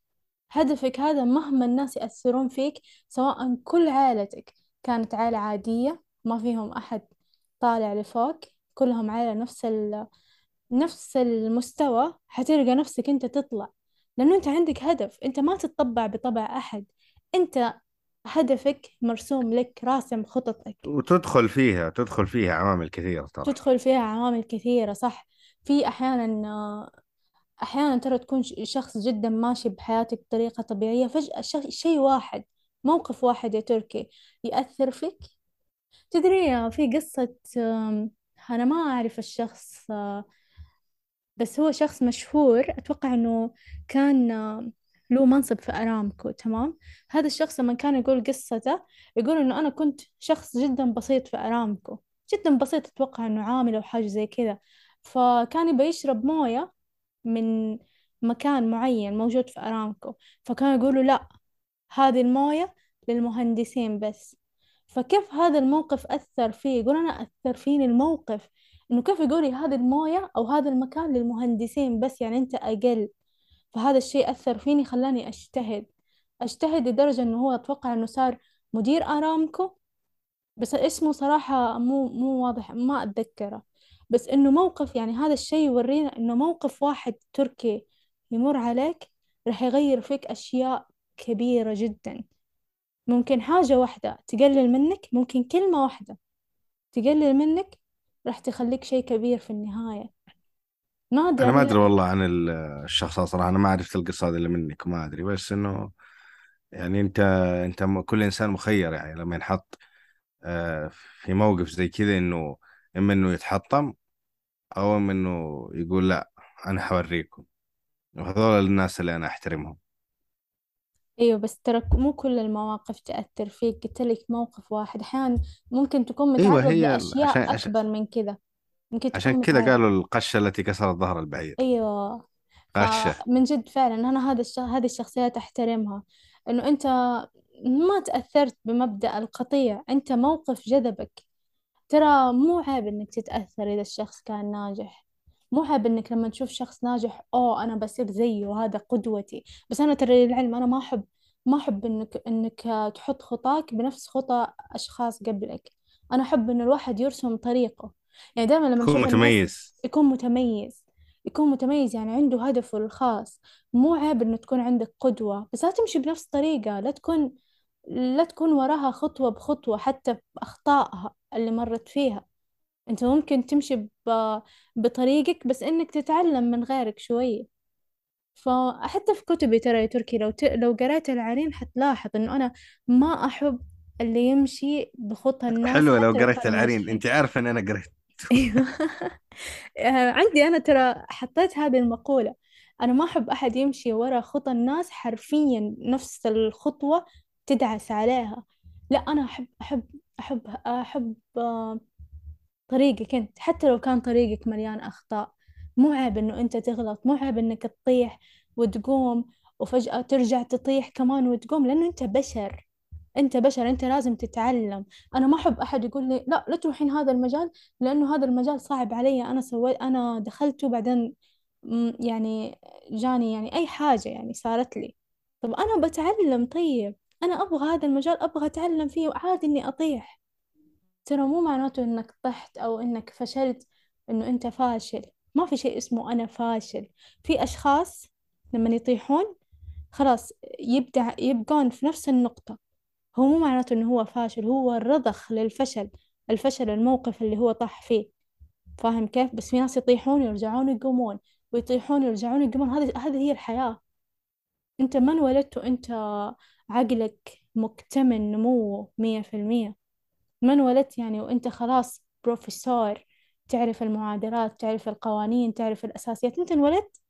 هدفك 0.50 1.00
هذا 1.00 1.24
مهما 1.24 1.64
الناس 1.64 1.96
يأثرون 1.96 2.48
فيك 2.48 2.74
سواء 3.08 3.56
كل 3.64 3.88
عائلتك 3.88 4.54
كانت 4.82 5.14
عائلة 5.14 5.38
عادية 5.38 6.02
ما 6.24 6.38
فيهم 6.38 6.72
أحد 6.72 7.02
طالع 7.60 7.94
لفوق 7.94 8.40
كلهم 8.74 9.10
عائلة 9.10 9.34
نفس 9.34 9.64
ال... 9.64 10.06
نفس 10.74 11.16
المستوى 11.16 12.14
حتلقى 12.28 12.74
نفسك 12.74 13.08
أنت 13.08 13.26
تطلع. 13.26 13.68
لأنه 14.16 14.36
أنت 14.36 14.48
عندك 14.48 14.82
هدف 14.82 15.18
أنت 15.24 15.40
ما 15.40 15.56
تتطبع 15.56 16.06
بطبع 16.06 16.44
أحد. 16.58 16.84
أنت 17.34 17.74
هدفك 18.26 18.86
مرسوم 19.02 19.52
لك 19.52 19.80
راسم 19.84 20.24
خططك. 20.24 20.76
وتدخل 20.86 21.48
فيها 21.48 21.88
تدخل 21.90 22.26
فيها 22.26 22.52
عوامل 22.52 22.88
كثيرة 22.88 23.26
ترى 23.34 23.44
تدخل 23.44 23.78
فيها 23.78 23.98
عوامل 23.98 24.42
كثيرة 24.42 24.92
صح. 24.92 25.26
في 25.64 25.88
أحيانا 25.88 26.90
أحيانا 27.62 27.96
ترى 27.96 28.18
تكون 28.18 28.42
شخص 28.62 28.98
جدا 28.98 29.28
ماشي 29.28 29.68
بحياتك 29.68 30.20
بطريقة 30.28 30.62
طبيعية 30.62 31.06
فجأة 31.06 31.40
ش- 31.40 31.66
شيء 31.68 31.98
واحد 31.98 32.44
موقف 32.84 33.24
واحد 33.24 33.54
يا 33.54 33.60
تركي 33.60 34.08
يأثر 34.44 34.90
فيك. 34.90 35.18
تدري 36.10 36.70
في 36.70 36.90
قصة 36.96 37.34
أنا 38.50 38.64
ما 38.64 38.76
أعرف 38.76 39.18
الشخص 39.18 39.90
آه، 39.90 40.24
بس 41.36 41.60
هو 41.60 41.72
شخص 41.72 42.02
مشهور 42.02 42.64
أتوقع 42.70 43.14
إنه 43.14 43.50
كان 43.88 44.30
آه، 44.30 44.72
له 45.10 45.24
منصب 45.26 45.60
في 45.60 45.72
أرامكو 45.72 46.30
تمام؟ 46.30 46.78
هذا 47.10 47.26
الشخص 47.26 47.60
لما 47.60 47.74
كان 47.74 47.96
يقول 48.00 48.24
قصته 48.24 48.82
يقول 49.16 49.38
إنه 49.38 49.58
أنا 49.60 49.68
كنت 49.68 50.00
شخص 50.18 50.56
جدا 50.56 50.92
بسيط 50.92 51.28
في 51.28 51.36
أرامكو 51.36 51.98
جدا 52.34 52.58
بسيط 52.58 52.86
أتوقع 52.86 53.26
إنه 53.26 53.42
عامل 53.42 53.74
أو 53.74 53.82
حاجة 53.82 54.06
زي 54.06 54.26
كذا. 54.26 54.58
فكان 55.02 55.68
يبي 55.68 55.84
يشرب 55.84 56.24
موية 56.26 56.72
من 57.24 57.78
مكان 58.22 58.70
معين 58.70 59.18
موجود 59.18 59.50
في 59.50 59.60
أرامكو. 59.60 60.14
فكانوا 60.44 60.74
يقولوا 60.74 61.02
لا 61.02 61.28
هذه 61.92 62.20
الموية 62.20 62.74
للمهندسين 63.08 63.98
بس. 63.98 64.36
فكيف 64.86 65.34
هذا 65.34 65.58
الموقف 65.58 66.06
أثر 66.06 66.52
فيه؟ 66.52 66.80
يقول 66.80 66.96
أنا 66.96 67.10
أثر 67.22 67.56
فيني 67.56 67.84
الموقف 67.84 68.48
إنه 68.90 69.02
كيف 69.02 69.20
يقولي 69.20 69.52
هذه 69.52 69.74
الموية 69.74 70.30
أو 70.36 70.46
هذا 70.46 70.70
المكان 70.70 71.12
للمهندسين 71.12 72.00
بس 72.00 72.20
يعني 72.20 72.38
أنت 72.38 72.54
أقل. 72.54 73.08
فهذا 73.74 73.98
الشيء 73.98 74.30
أثر 74.30 74.58
فيني 74.58 74.84
خلاني 74.84 75.28
أجتهد. 75.28 75.86
أجتهد 76.42 76.88
لدرجة 76.88 77.22
إنه 77.22 77.40
هو 77.46 77.52
أتوقع 77.54 77.92
إنه 77.92 78.06
صار 78.06 78.38
مدير 78.72 79.04
أرامكو 79.04 79.70
بس 80.56 80.74
اسمه 80.74 81.12
صراحة 81.12 81.78
مو 81.78 82.08
مو 82.08 82.46
واضح 82.46 82.70
ما 82.72 83.02
أتذكره. 83.02 83.62
بس 84.10 84.28
إنه 84.28 84.50
موقف 84.50 84.96
يعني 84.96 85.12
هذا 85.12 85.32
الشيء 85.32 85.66
يورينا 85.66 86.16
إنه 86.16 86.34
موقف 86.34 86.82
واحد 86.82 87.14
تركي 87.32 87.86
يمر 88.30 88.56
عليك 88.56 89.10
راح 89.46 89.62
يغير 89.62 90.00
فيك 90.00 90.26
أشياء 90.26 90.86
كبيرة 91.16 91.74
جدا. 91.76 92.24
ممكن 93.06 93.42
حاجة 93.42 93.78
واحدة 93.78 94.18
تقلل 94.26 94.72
منك 94.72 95.08
ممكن 95.12 95.44
كلمة 95.44 95.82
واحدة 95.82 96.18
تقلل 96.92 97.34
منك 97.34 97.78
راح 98.26 98.38
تخليك 98.38 98.84
شيء 98.84 99.04
كبير 99.04 99.38
في 99.38 99.50
النهاية. 99.50 100.10
نادر 101.14 101.44
أنا 101.44 101.52
ما 101.52 101.60
أدري 101.62 101.78
لا 101.78 101.78
والله 101.78 102.04
عن 102.04 102.22
ال- 102.26 102.50
الشخص 102.84 103.20
صراحة 103.20 103.48
أنا 103.48 103.58
ما 103.58 103.68
عرفت 103.68 103.96
القصة 103.96 104.28
هذه 104.28 104.36
إلا 104.36 104.48
منك 104.48 104.86
ما 104.86 105.04
أدري 105.04 105.22
بس 105.22 105.52
إنه 105.52 105.90
يعني 106.72 107.00
أنت 107.00 107.20
أنت 107.66 107.82
م- 107.82 108.02
كل 108.02 108.22
إنسان 108.22 108.50
مخير 108.50 108.92
يعني 108.92 109.14
لما 109.20 109.36
ينحط 109.36 109.78
آه، 110.44 110.90
في 111.22 111.34
موقف 111.34 111.68
زي 111.68 111.88
كذا 111.88 112.18
إنه 112.18 112.58
إما 112.98 113.12
إنه 113.12 113.32
يتحطم 113.34 113.94
أو 114.78 114.96
إما 114.98 115.12
إنه 115.12 115.68
يقول 115.74 116.08
لا 116.10 116.30
أنا 116.66 116.82
حوريكم. 116.82 117.44
وهذول 118.16 118.66
الناس 118.66 119.00
اللي 119.00 119.16
أنا 119.16 119.26
أحترمهم. 119.28 119.78
إيوه 121.20 121.38
بس 121.38 121.60
ترى 121.60 121.82
مو 121.92 122.12
كل 122.12 122.38
المواقف 122.38 123.00
تأثر 123.00 123.48
فيك. 123.48 123.84
قلت 123.84 124.02
لك 124.02 124.18
موقف 124.28 124.72
واحد. 124.72 125.00
أحيانا 125.00 125.38
ممكن 125.70 126.04
تكون 126.04 126.40
أيوة 126.40 126.50
متعرض 126.50 126.72
هي 126.72 126.86
ال- 126.86 126.94
عشان 126.94 127.20
لأشياء 127.20 127.50
عشان 127.52 127.76
أكبر 127.76 127.90
من 127.90 128.06
كذا. 128.06 128.36
ممكن 128.90 129.10
عشان 129.14 129.32
تكون 129.32 129.44
كذا 129.44 129.60
متعرض 129.60 129.70
قالوا 129.70 129.90
القشة 129.90 130.38
التي 130.38 130.62
كسرت 130.62 130.96
ظهر 130.96 131.18
البعير 131.20 131.54
إيوه. 131.60 132.26
قشة. 132.76 133.10
فمن 133.10 133.44
جد 133.44 133.68
فعلا 133.68 133.94
أنا 133.94 134.32
هذا 134.32 134.40
الش... 134.40 134.58
هذه 134.58 134.84
الشخصيات 134.84 135.36
أحترمها. 135.36 136.02
إنه 136.48 136.68
أنت 136.68 136.86
ما 137.64 138.00
تأثرت 138.04 138.56
بمبدأ 138.64 139.18
القطيع. 139.18 139.82
أنت 139.90 140.12
موقف 140.12 140.68
جذبك. 140.68 141.24
ترى 141.88 142.32
مو 142.32 142.58
عيب 142.58 142.86
إنك 142.86 143.10
تتأثر 143.10 143.74
إذا 143.74 143.80
الشخص 143.80 144.20
كان 144.20 144.50
ناجح. 144.50 145.03
مو 145.54 145.62
عيب 145.64 145.86
إنك 145.86 146.12
لما 146.12 146.28
تشوف 146.28 146.48
شخص 146.48 146.84
ناجح 146.84 147.22
أوه 147.34 147.64
أنا 147.64 147.76
بصير 147.76 148.10
زيه 148.10 148.46
وهذا 148.46 148.78
قدوتي. 148.78 149.44
بس 149.70 149.80
أنا 149.80 149.94
ترى 149.94 150.26
للعلم 150.26 150.54
أنا 150.54 150.66
ما 150.66 150.78
أحب 150.78 151.04
ما 151.46 151.56
أحب 151.56 151.86
إنك 151.86 152.22
إنك 152.26 152.92
تحط 152.94 153.22
خطاك 153.22 153.74
بنفس 153.74 154.08
خطى 154.08 154.46
أشخاص 154.72 155.22
قبلك. 155.22 155.70
أنا 156.12 156.22
أحب 156.22 156.50
إن 156.50 156.60
الواحد 156.60 157.00
يرسم 157.00 157.36
طريقه. 157.36 157.92
يعني 158.36 158.48
دائما 158.48 158.66
لما 158.66 158.84
الناس 158.84 159.06
متميز. 159.06 159.74
يكون 159.84 160.04
متميز. 160.06 160.84
يكون 161.24 161.50
متميز 161.50 161.96
يعني 161.96 162.12
عنده 162.12 162.42
هدفه 162.42 162.78
الخاص. 162.78 163.40
مو 163.72 163.94
عيب 163.94 164.22
إنه 164.22 164.36
تكون 164.36 164.60
عندك 164.60 164.94
قدوة. 165.00 165.48
بس 165.52 165.64
لا 165.64 165.70
تمشي 165.70 165.98
بنفس 165.98 166.24
الطريقة 166.24 166.80
لا 166.80 166.90
تكون 166.90 167.32
لا 167.88 168.24
تكون 168.24 168.52
وراها 168.52 168.90
خطوة 168.90 169.30
بخطوة 169.30 169.78
حتى 169.78 170.16
بأخطائها 170.34 171.14
اللي 171.34 171.50
مرت 171.50 171.88
فيها. 171.88 172.24
انت 172.90 173.04
ممكن 173.04 173.46
تمشي 173.46 173.76
ب... 173.76 173.90
بطريقك 174.76 175.46
بس 175.46 175.62
انك 175.62 175.90
تتعلم 175.90 176.44
من 176.50 176.64
غيرك 176.64 176.98
شوية 176.98 177.44
فحتى 178.34 179.14
في 179.14 179.24
كتبي 179.24 179.58
ترى 179.58 179.80
يا 179.82 179.86
تركي 179.86 180.18
لو 180.18 180.30
ت... 180.30 180.44
لو 180.44 180.72
قريت 180.80 181.10
العريم 181.10 181.52
حتلاحظ 181.52 182.10
إنه 182.16 182.36
أنا 182.36 182.52
ما 182.88 183.26
أحب 183.26 183.60
اللي 184.00 184.20
يمشي 184.28 184.90
بخطى 184.94 185.48
الناس 185.48 185.74
حلوة 185.74 185.98
لو 185.98 186.12
حتى 186.12 186.18
لو 186.18 186.24
قريت 186.24 186.46
العرين. 186.46 186.88
أنت 186.88 187.06
عارفة 187.06 187.40
إن 187.40 187.46
أنا 187.46 187.60
قريت 187.60 187.86
أيوه. 188.32 188.66
آه، 189.78 190.10
عندي 190.12 190.42
أنا 190.44 190.58
ترى 190.58 190.94
حطيت 191.10 191.58
هذه 191.58 191.78
المقولة. 191.78 192.34
أنا 192.80 192.92
ما 192.92 193.04
أحب 193.04 193.30
أحد 193.30 193.56
يمشي 193.56 193.92
ورا 193.92 194.20
خطى 194.20 194.52
الناس 194.52 194.90
حرفيا 194.90 195.74
نفس 195.78 196.26
الخطوة 196.26 197.06
تدعس 197.46 197.90
عليها. 197.92 198.44
لا 198.90 198.98
أنا 198.98 199.24
أحب 199.24 199.46
أحب 199.60 199.82
أحب 200.20 200.46
أحب 200.66 201.14
آه، 201.36 201.80
طريقك 202.68 203.14
أنت 203.14 203.38
حتى 203.38 203.68
لو 203.68 203.80
كان 203.80 204.00
طريقك 204.00 204.46
مليان 204.48 204.80
أخطاء 204.80 205.32
مو 205.76 205.92
عيب 205.92 206.18
إنه 206.18 206.40
أنت 206.40 206.56
تغلط 206.56 207.06
مو 207.06 207.14
عيب 207.14 207.38
إنك 207.38 207.62
تطيح 207.62 208.18
وتقوم 208.56 209.24
وفجأة 209.58 210.00
ترجع 210.00 210.42
تطيح 210.42 210.88
كمان 210.88 211.28
وتقوم 211.28 211.66
لأنه 211.66 211.86
أنت 211.86 212.02
بشر 212.02 212.68
أنت 213.16 213.36
بشر 213.36 213.68
أنت 213.70 213.84
لازم 213.84 214.14
تتعلم. 214.16 214.84
أنا 215.14 215.26
ما 215.26 215.36
أحب 215.36 215.60
أحد 215.60 215.84
يقول 215.84 216.08
لي 216.08 216.24
لا 216.28 216.44
لا 216.48 216.56
تروحين 216.56 216.90
هذا 216.90 217.12
المجال 217.12 217.50
لأنه 217.80 218.14
هذا 218.16 218.24
المجال 218.24 218.60
صعب 218.60 218.94
علي 218.94 219.22
أنا 219.22 219.40
سويت 219.40 219.76
أنا 219.76 220.18
دخلته 220.18 220.68
بعدين 220.68 221.14
يعني 222.00 222.58
جاني 222.90 223.32
يعني 223.32 223.54
أي 223.56 223.66
حاجة 223.66 224.08
يعني 224.08 224.34
صارت 224.34 224.76
لي. 224.76 224.94
طب 225.40 225.52
أنا 225.54 225.86
بتعلم 225.88 226.46
طيب 226.46 226.96
أنا 227.22 227.42
أبغى 227.42 227.68
هذا 227.68 227.86
المجال 227.88 228.22
أبغى 228.22 228.46
أتعلم 228.46 228.88
فيه 228.88 229.08
وعادي 229.08 229.46
إني 229.46 229.68
أطيح. 229.68 230.20
ترى 231.04 231.22
مو 231.22 231.40
معناته 231.40 231.84
إنك 231.84 232.14
طحت 232.22 232.58
أو 232.58 232.80
إنك 232.80 233.10
فشلت 233.10 233.66
إنه 234.10 234.28
أنت 234.28 234.46
فاشل. 234.46 235.02
ما 235.34 235.46
في 235.46 235.56
شيء 235.56 235.78
اسمه 235.78 236.12
أنا 236.12 236.26
فاشل. 236.26 236.88
في 237.24 237.42
أشخاص 237.42 238.06
لما 238.52 238.70
يطيحون 238.70 239.34
خلاص 239.92 240.32
يبدع 240.60 241.14
يبقون 241.18 241.70
في 241.70 241.86
نفس 241.86 242.08
النقطة. 242.08 242.58
هو 243.18 243.26
مو 243.26 243.38
معناته 243.38 243.74
إنه 243.74 243.90
هو 243.90 244.04
فاشل 244.04 244.44
هو 244.46 244.72
رضخ 244.72 245.32
للفشل 245.32 245.90
الفشل 246.30 246.70
الموقف 246.70 247.22
اللي 247.22 247.36
هو 247.38 247.52
طاح 247.52 247.82
فيه. 247.82 248.10
فاهم 248.78 249.06
كيف؟ 249.06 249.34
بس 249.34 249.50
في 249.50 249.60
ناس 249.60 249.76
يطيحون 249.76 250.22
يرجعون 250.22 250.68
يقومون 250.68 251.18
ويطيحون 251.52 252.02
يرجعون 252.02 252.42
يقومون. 252.42 252.68
هذه 252.70 252.92
هذه 252.98 253.16
هي 253.16 253.32
الحياة. 253.32 253.80
أنت 254.80 254.96
من 254.96 255.20
ولدت 255.20 255.56
وأنت 255.58 255.90
عقلك 256.70 257.42
مكتمل 257.54 258.20
نموه 258.20 258.90
مية 258.98 259.22
في 259.22 259.36
المية. 259.36 259.83
من 260.44 260.60
ولدت 260.60 260.98
يعني 260.98 261.20
وانت 261.20 261.48
خلاص 261.48 262.04
بروفيسور 262.24 263.04
تعرف 263.48 263.82
المعادلات 263.82 264.60
تعرف 264.60 264.88
القوانين 264.88 265.54
تعرف 265.54 265.84
الأساسيات 265.84 266.38
أنت 266.38 266.52
انولدت 266.52 267.00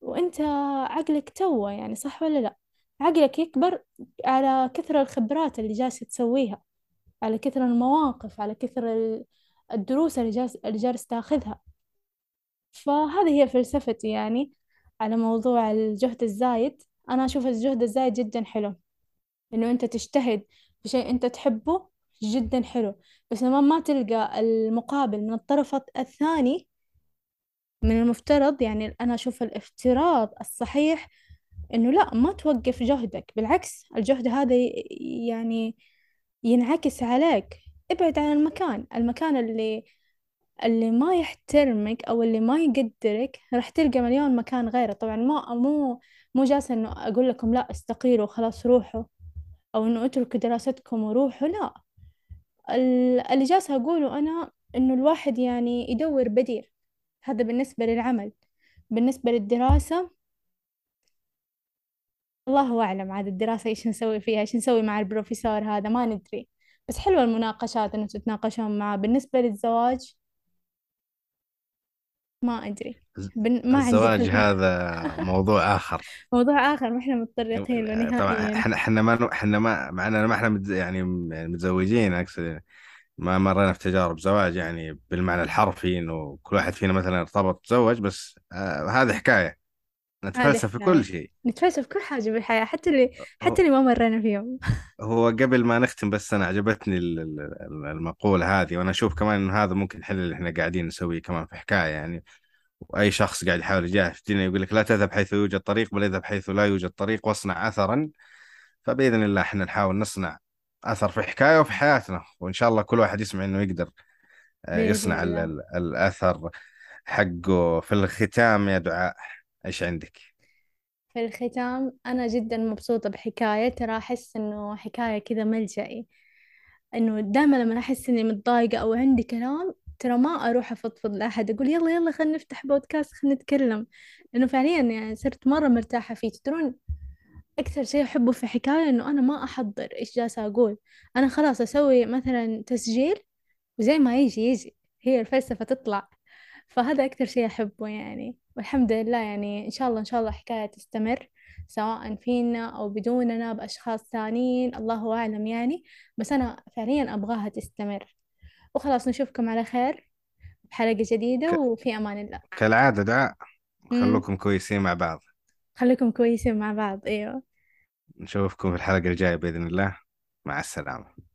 وأنت 0.00 0.40
عقلك 0.90 1.30
توه 1.30 1.72
يعني 1.72 1.94
صح 1.94 2.22
ولا 2.22 2.38
لا؟ 2.38 2.56
عقلك 3.00 3.38
يكبر 3.38 3.82
على 4.24 4.70
كثر 4.74 5.00
الخبرات 5.00 5.58
اللي 5.58 5.72
جالس 5.72 5.98
تسويها 5.98 6.62
على 7.22 7.38
كثر 7.38 7.64
المواقف 7.64 8.40
على 8.40 8.54
كثر 8.54 8.92
ال- 8.92 9.24
الدروس 9.72 10.18
اللي 10.18 10.30
جالس 10.30 10.56
اللي 10.56 10.78
جالس 10.78 11.06
تاخذها. 11.06 11.60
فهذه 12.72 13.42
هي 13.42 13.48
فلسفتي 13.48 14.08
يعني 14.08 14.52
على 15.00 15.16
موضوع 15.16 15.70
الجهد 15.70 16.22
الزايد. 16.22 16.82
أنا 17.10 17.24
أشوف 17.24 17.46
الجهد 17.46 17.82
الزايد 17.82 18.12
جدا 18.12 18.44
حلو 18.44 18.74
إنه 19.54 19.70
أنت 19.70 19.84
تجتهد 19.84 20.44
في 20.82 20.88
شيء 20.88 21.10
أنت 21.10 21.26
تحبه 21.26 21.88
جدا 22.22 22.62
حلو. 22.62 22.94
بس 23.30 23.42
لما 23.42 23.60
ما 23.60 23.80
تلقى 23.80 24.40
المقابل 24.40 25.20
من 25.20 25.32
الطرف 25.32 25.74
الثاني 25.98 26.68
من 27.82 28.00
المفترض 28.02 28.62
يعني 28.62 28.96
أنا 29.00 29.14
أشوف 29.14 29.42
الافتراض 29.42 30.34
الصحيح 30.40 31.08
إنه 31.74 31.90
لا 31.92 32.14
ما 32.14 32.32
توقف 32.32 32.82
جهدك. 32.82 33.32
بالعكس 33.36 33.84
الجهد 33.96 34.28
هذا 34.28 34.54
يعني 35.28 35.76
ينعكس 36.44 37.02
عليك. 37.02 37.56
ابعد 37.90 38.18
عن 38.18 38.32
المكان. 38.32 38.86
المكان 38.94 39.36
اللي 39.36 39.84
اللي 40.64 40.90
ما 40.90 41.14
يحترمك 41.16 42.04
أو 42.04 42.22
اللي 42.22 42.40
ما 42.40 42.58
يقدرك 42.60 43.40
راح 43.54 43.70
تلقى 43.70 44.00
مليون 44.00 44.36
مكان 44.36 44.68
غيره. 44.68 44.92
طبعا 44.92 45.16
ما 45.16 45.54
مو 45.54 46.00
مو 46.34 46.44
جالسة 46.44 46.74
إنه 46.74 47.08
أقول 47.08 47.28
لكم 47.28 47.54
لا 47.54 47.70
استقيلوا 47.70 48.26
خلاص 48.26 48.66
روحوا. 48.66 49.04
أو 49.74 49.86
إنه 49.86 50.04
اتركوا 50.04 50.40
دراستكم 50.40 51.02
وروحوا 51.02 51.48
لا. 51.48 51.74
اللي 52.70 53.44
جالسة 53.44 53.76
أقوله 53.76 54.18
أنا 54.18 54.50
إنه 54.74 54.94
الواحد 54.94 55.38
يعني 55.38 55.90
يدور 55.90 56.28
بديل. 56.28 56.66
هذا 57.24 57.44
بالنسبة 57.44 57.86
للعمل. 57.86 58.32
بالنسبة 58.90 59.30
للدراسة 59.32 60.10
الله 62.48 62.82
أعلم 62.84 63.12
عاد 63.12 63.26
الدراسة 63.26 63.70
إيش 63.70 63.86
نسوي 63.86 64.20
فيها 64.20 64.40
إيش 64.40 64.56
نسوي 64.56 64.82
مع 64.82 64.98
البروفيسور 65.00 65.58
هذا 65.64 65.88
ما 65.88 66.06
ندري. 66.06 66.48
بس 66.88 66.98
حلوة 66.98 67.24
المناقشات 67.24 67.94
إنه 67.94 68.06
تتناقشون 68.06 68.78
معاه 68.78 68.96
بالنسبة 68.96 69.40
للزواج 69.40 70.14
ما 72.42 72.66
أدري. 72.66 73.02
بن... 73.36 73.72
ما 73.72 73.78
الزواج 73.78 74.20
هذا 74.20 75.02
موضوع 75.18 75.76
آخر. 75.76 76.02
موضوع 76.32 76.74
آخر 76.74 76.90
ما 76.90 76.98
إحنا 76.98 77.14
متطرقين 77.14 77.84
له 77.84 78.10
طبعا 78.18 78.34
نهائيا. 78.34 78.58
إحنا 78.58 78.74
إحنا 78.76 79.02
ما 79.02 79.32
إحنا 79.32 79.58
ما 79.58 79.90
مع 79.90 80.06
إننا 80.08 80.26
ما 80.26 80.34
إحنا 80.34 80.48
متز- 80.48 80.70
يعني 80.70 80.98
يعني 81.34 81.48
متزوجين 81.48 82.14
اقصد 82.14 82.60
ما 83.18 83.38
مرينا 83.38 83.72
في 83.72 83.78
تجارب 83.78 84.20
زواج 84.20 84.56
يعني 84.56 84.98
بالمعنى 85.10 85.42
الحرفي 85.42 85.98
إنه 85.98 86.38
كل 86.42 86.56
واحد 86.56 86.72
فينا 86.72 86.92
مثلا 86.92 87.20
ارتبط 87.20 87.66
تزوج 87.66 88.00
بس 88.00 88.38
آه 88.52 88.90
هذه 88.90 89.12
حكاية. 89.12 89.58
نتفلسف 90.24 90.72
في 90.72 90.78
كل 90.78 91.04
شيء. 91.04 91.30
نتفلسف 91.46 91.82
في 91.82 91.88
كل 91.88 92.00
حاجة 92.00 92.30
بالحياة 92.30 92.64
حتى 92.64 92.90
اللي 92.90 93.10
حتى 93.40 93.62
اللي 93.62 93.72
ما 93.72 93.82
مرينا 93.82 94.20
فيهم. 94.22 94.58
هو 95.00 95.26
قبل 95.28 95.64
ما 95.64 95.78
نختم 95.78 96.10
بس 96.10 96.34
أنا 96.34 96.46
عجبتني 96.46 96.96
ال- 96.98 97.20
ال- 97.20 97.86
المقولة 97.86 98.60
هذه 98.60 98.76
وأنا 98.76 98.90
أشوف 98.90 99.14
كمان 99.14 99.40
إنه 99.40 99.64
هذا 99.64 99.74
ممكن 99.74 99.98
الحل 99.98 100.18
اللي 100.18 100.34
إحنا 100.34 100.50
قاعدين 100.56 100.86
نسويه 100.86 101.22
كمان 101.22 101.46
في 101.46 101.56
حكاية 101.56 101.88
يعني 101.90 102.24
وأي 102.80 103.10
شخص 103.10 103.44
قاعد 103.44 103.58
يحاول 103.58 103.84
يجاهد 103.84 104.12
في 104.12 104.18
الدنيا 104.18 104.44
يقول 104.44 104.62
لك 104.62 104.72
لا 104.72 104.82
تذهب 104.82 105.12
حيث 105.12 105.32
يوجد 105.32 105.60
طريق 105.60 105.94
بل 105.94 106.04
اذهب 106.04 106.24
حيث 106.24 106.50
لا 106.50 106.66
يوجد 106.66 106.90
طريق 106.90 107.26
واصنع 107.26 107.68
اثرا. 107.68 108.08
فبإذن 108.82 109.22
الله 109.22 109.40
إحنا 109.40 109.64
نحاول 109.64 109.96
نصنع 109.98 110.38
أثر 110.84 111.08
في 111.08 111.22
حكاية 111.22 111.60
وفي 111.60 111.72
حياتنا 111.72 112.24
وإن 112.40 112.52
شاء 112.52 112.68
الله 112.68 112.82
كل 112.82 112.98
واحد 112.98 113.20
يسمع 113.20 113.44
إنه 113.44 113.62
يقدر 113.62 113.90
آه، 114.66 114.78
يصنع 114.78 115.22
ال- 115.22 115.28
الله. 115.28 115.44
ال- 115.44 115.62
الأثر 115.76 116.50
حقه 117.04 117.80
في 117.80 117.92
الختام. 117.92 118.68
يا 118.68 118.78
دعاء 118.78 119.16
إيش 119.66 119.82
عندك؟ 119.82 120.18
في 121.12 121.24
الختام 121.24 121.92
أنا 122.06 122.26
جدا 122.26 122.56
مبسوطة 122.56 123.10
بحكاية. 123.10 123.68
ترى 123.68 123.96
أحس 123.96 124.36
إنه 124.36 124.76
حكاية 124.76 125.18
كذا 125.18 125.44
ملجئي 125.44 126.06
إنه 126.94 127.20
دائما 127.20 127.56
لما 127.56 127.78
أحس 127.78 128.08
إني 128.08 128.24
متضايقة 128.24 128.78
أو 128.78 128.94
عندي 128.94 129.22
كلام 129.22 129.74
ترى 129.98 130.18
ما 130.18 130.50
أروح 130.50 130.72
أفضفض 130.72 131.14
لأحد 131.16 131.50
أقول 131.50 131.68
يلا 131.68 131.90
يلا 131.90 132.10
خلينا 132.10 132.34
نفتح 132.34 132.66
بودكاست 132.66 133.12
خلينا 133.14 133.34
نتكلم. 133.34 133.86
لأنه 134.32 134.46
فعليا 134.46 134.82
يعني 134.82 135.16
صرت 135.16 135.46
مرة 135.46 135.68
مرتاحة 135.68 136.14
فيه. 136.14 136.30
تدرون 136.30 136.74
أكثر 137.58 137.84
شيء 137.84 138.02
أحبه 138.02 138.32
في 138.32 138.46
حكاية 138.46 138.88
إنه 138.88 139.10
أنا 139.10 139.20
ما 139.20 139.44
أحضر 139.44 139.88
إيش 140.00 140.16
جالسة 140.16 140.46
أقول. 140.46 140.78
أنا 141.16 141.28
خلاص 141.28 141.60
أسوي 141.60 142.06
مثلا 142.06 142.62
تسجيل 142.66 143.16
وزي 143.78 143.98
ما 143.98 144.20
يجي 144.20 144.40
يجي. 144.40 144.76
هي 145.02 145.20
الفلسفة 145.20 145.64
تطلع. 145.64 146.08
فهذا 146.68 147.04
أكثر 147.04 147.24
شيء 147.26 147.46
أحبه 147.46 147.88
يعني. 147.88 148.36
والحمد 148.56 148.92
لله 148.92 149.18
يعني 149.18 149.66
إن 149.66 149.70
شاء 149.70 149.88
الله 149.88 150.00
إن 150.00 150.04
شاء 150.04 150.20
الله 150.20 150.30
حكاية 150.30 150.66
تستمر 150.66 151.30
سواء 151.68 152.14
فينا 152.16 152.66
أو 152.66 152.88
بدوننا 152.88 153.52
بأشخاص 153.52 154.02
ثانيين. 154.10 154.74
الله 154.74 155.14
أعلم 155.14 155.46
يعني. 155.46 155.84
بس 156.16 156.32
أنا 156.32 156.62
فعليا 156.76 157.14
أبغاها 157.14 157.48
تستمر. 157.48 158.17
وخلاص 158.74 159.08
نشوفكم 159.08 159.48
على 159.48 159.64
خير 159.64 160.08
بحلقة 160.64 160.92
جديدة 161.10 161.50
ك... 161.50 161.58
وفي 161.58 161.96
أمان 161.96 162.18
الله. 162.18 162.40
كالعادة 162.56 163.02
دعاء. 163.02 163.34
خلوكم 163.90 164.36
كويسين 164.36 164.80
مع 164.80 164.94
بعض. 164.94 165.20
خليكم 165.76 166.10
كويسين 166.10 166.58
مع 166.58 166.72
بعض 166.72 167.00
أيوه. 167.06 167.42
نشوفكم 168.16 168.70
في 168.70 168.76
الحلقة 168.76 169.08
الجاية 169.08 169.36
بإذن 169.36 169.66
الله. 169.66 169.96
مع 170.44 170.60
السلامة. 170.60 171.27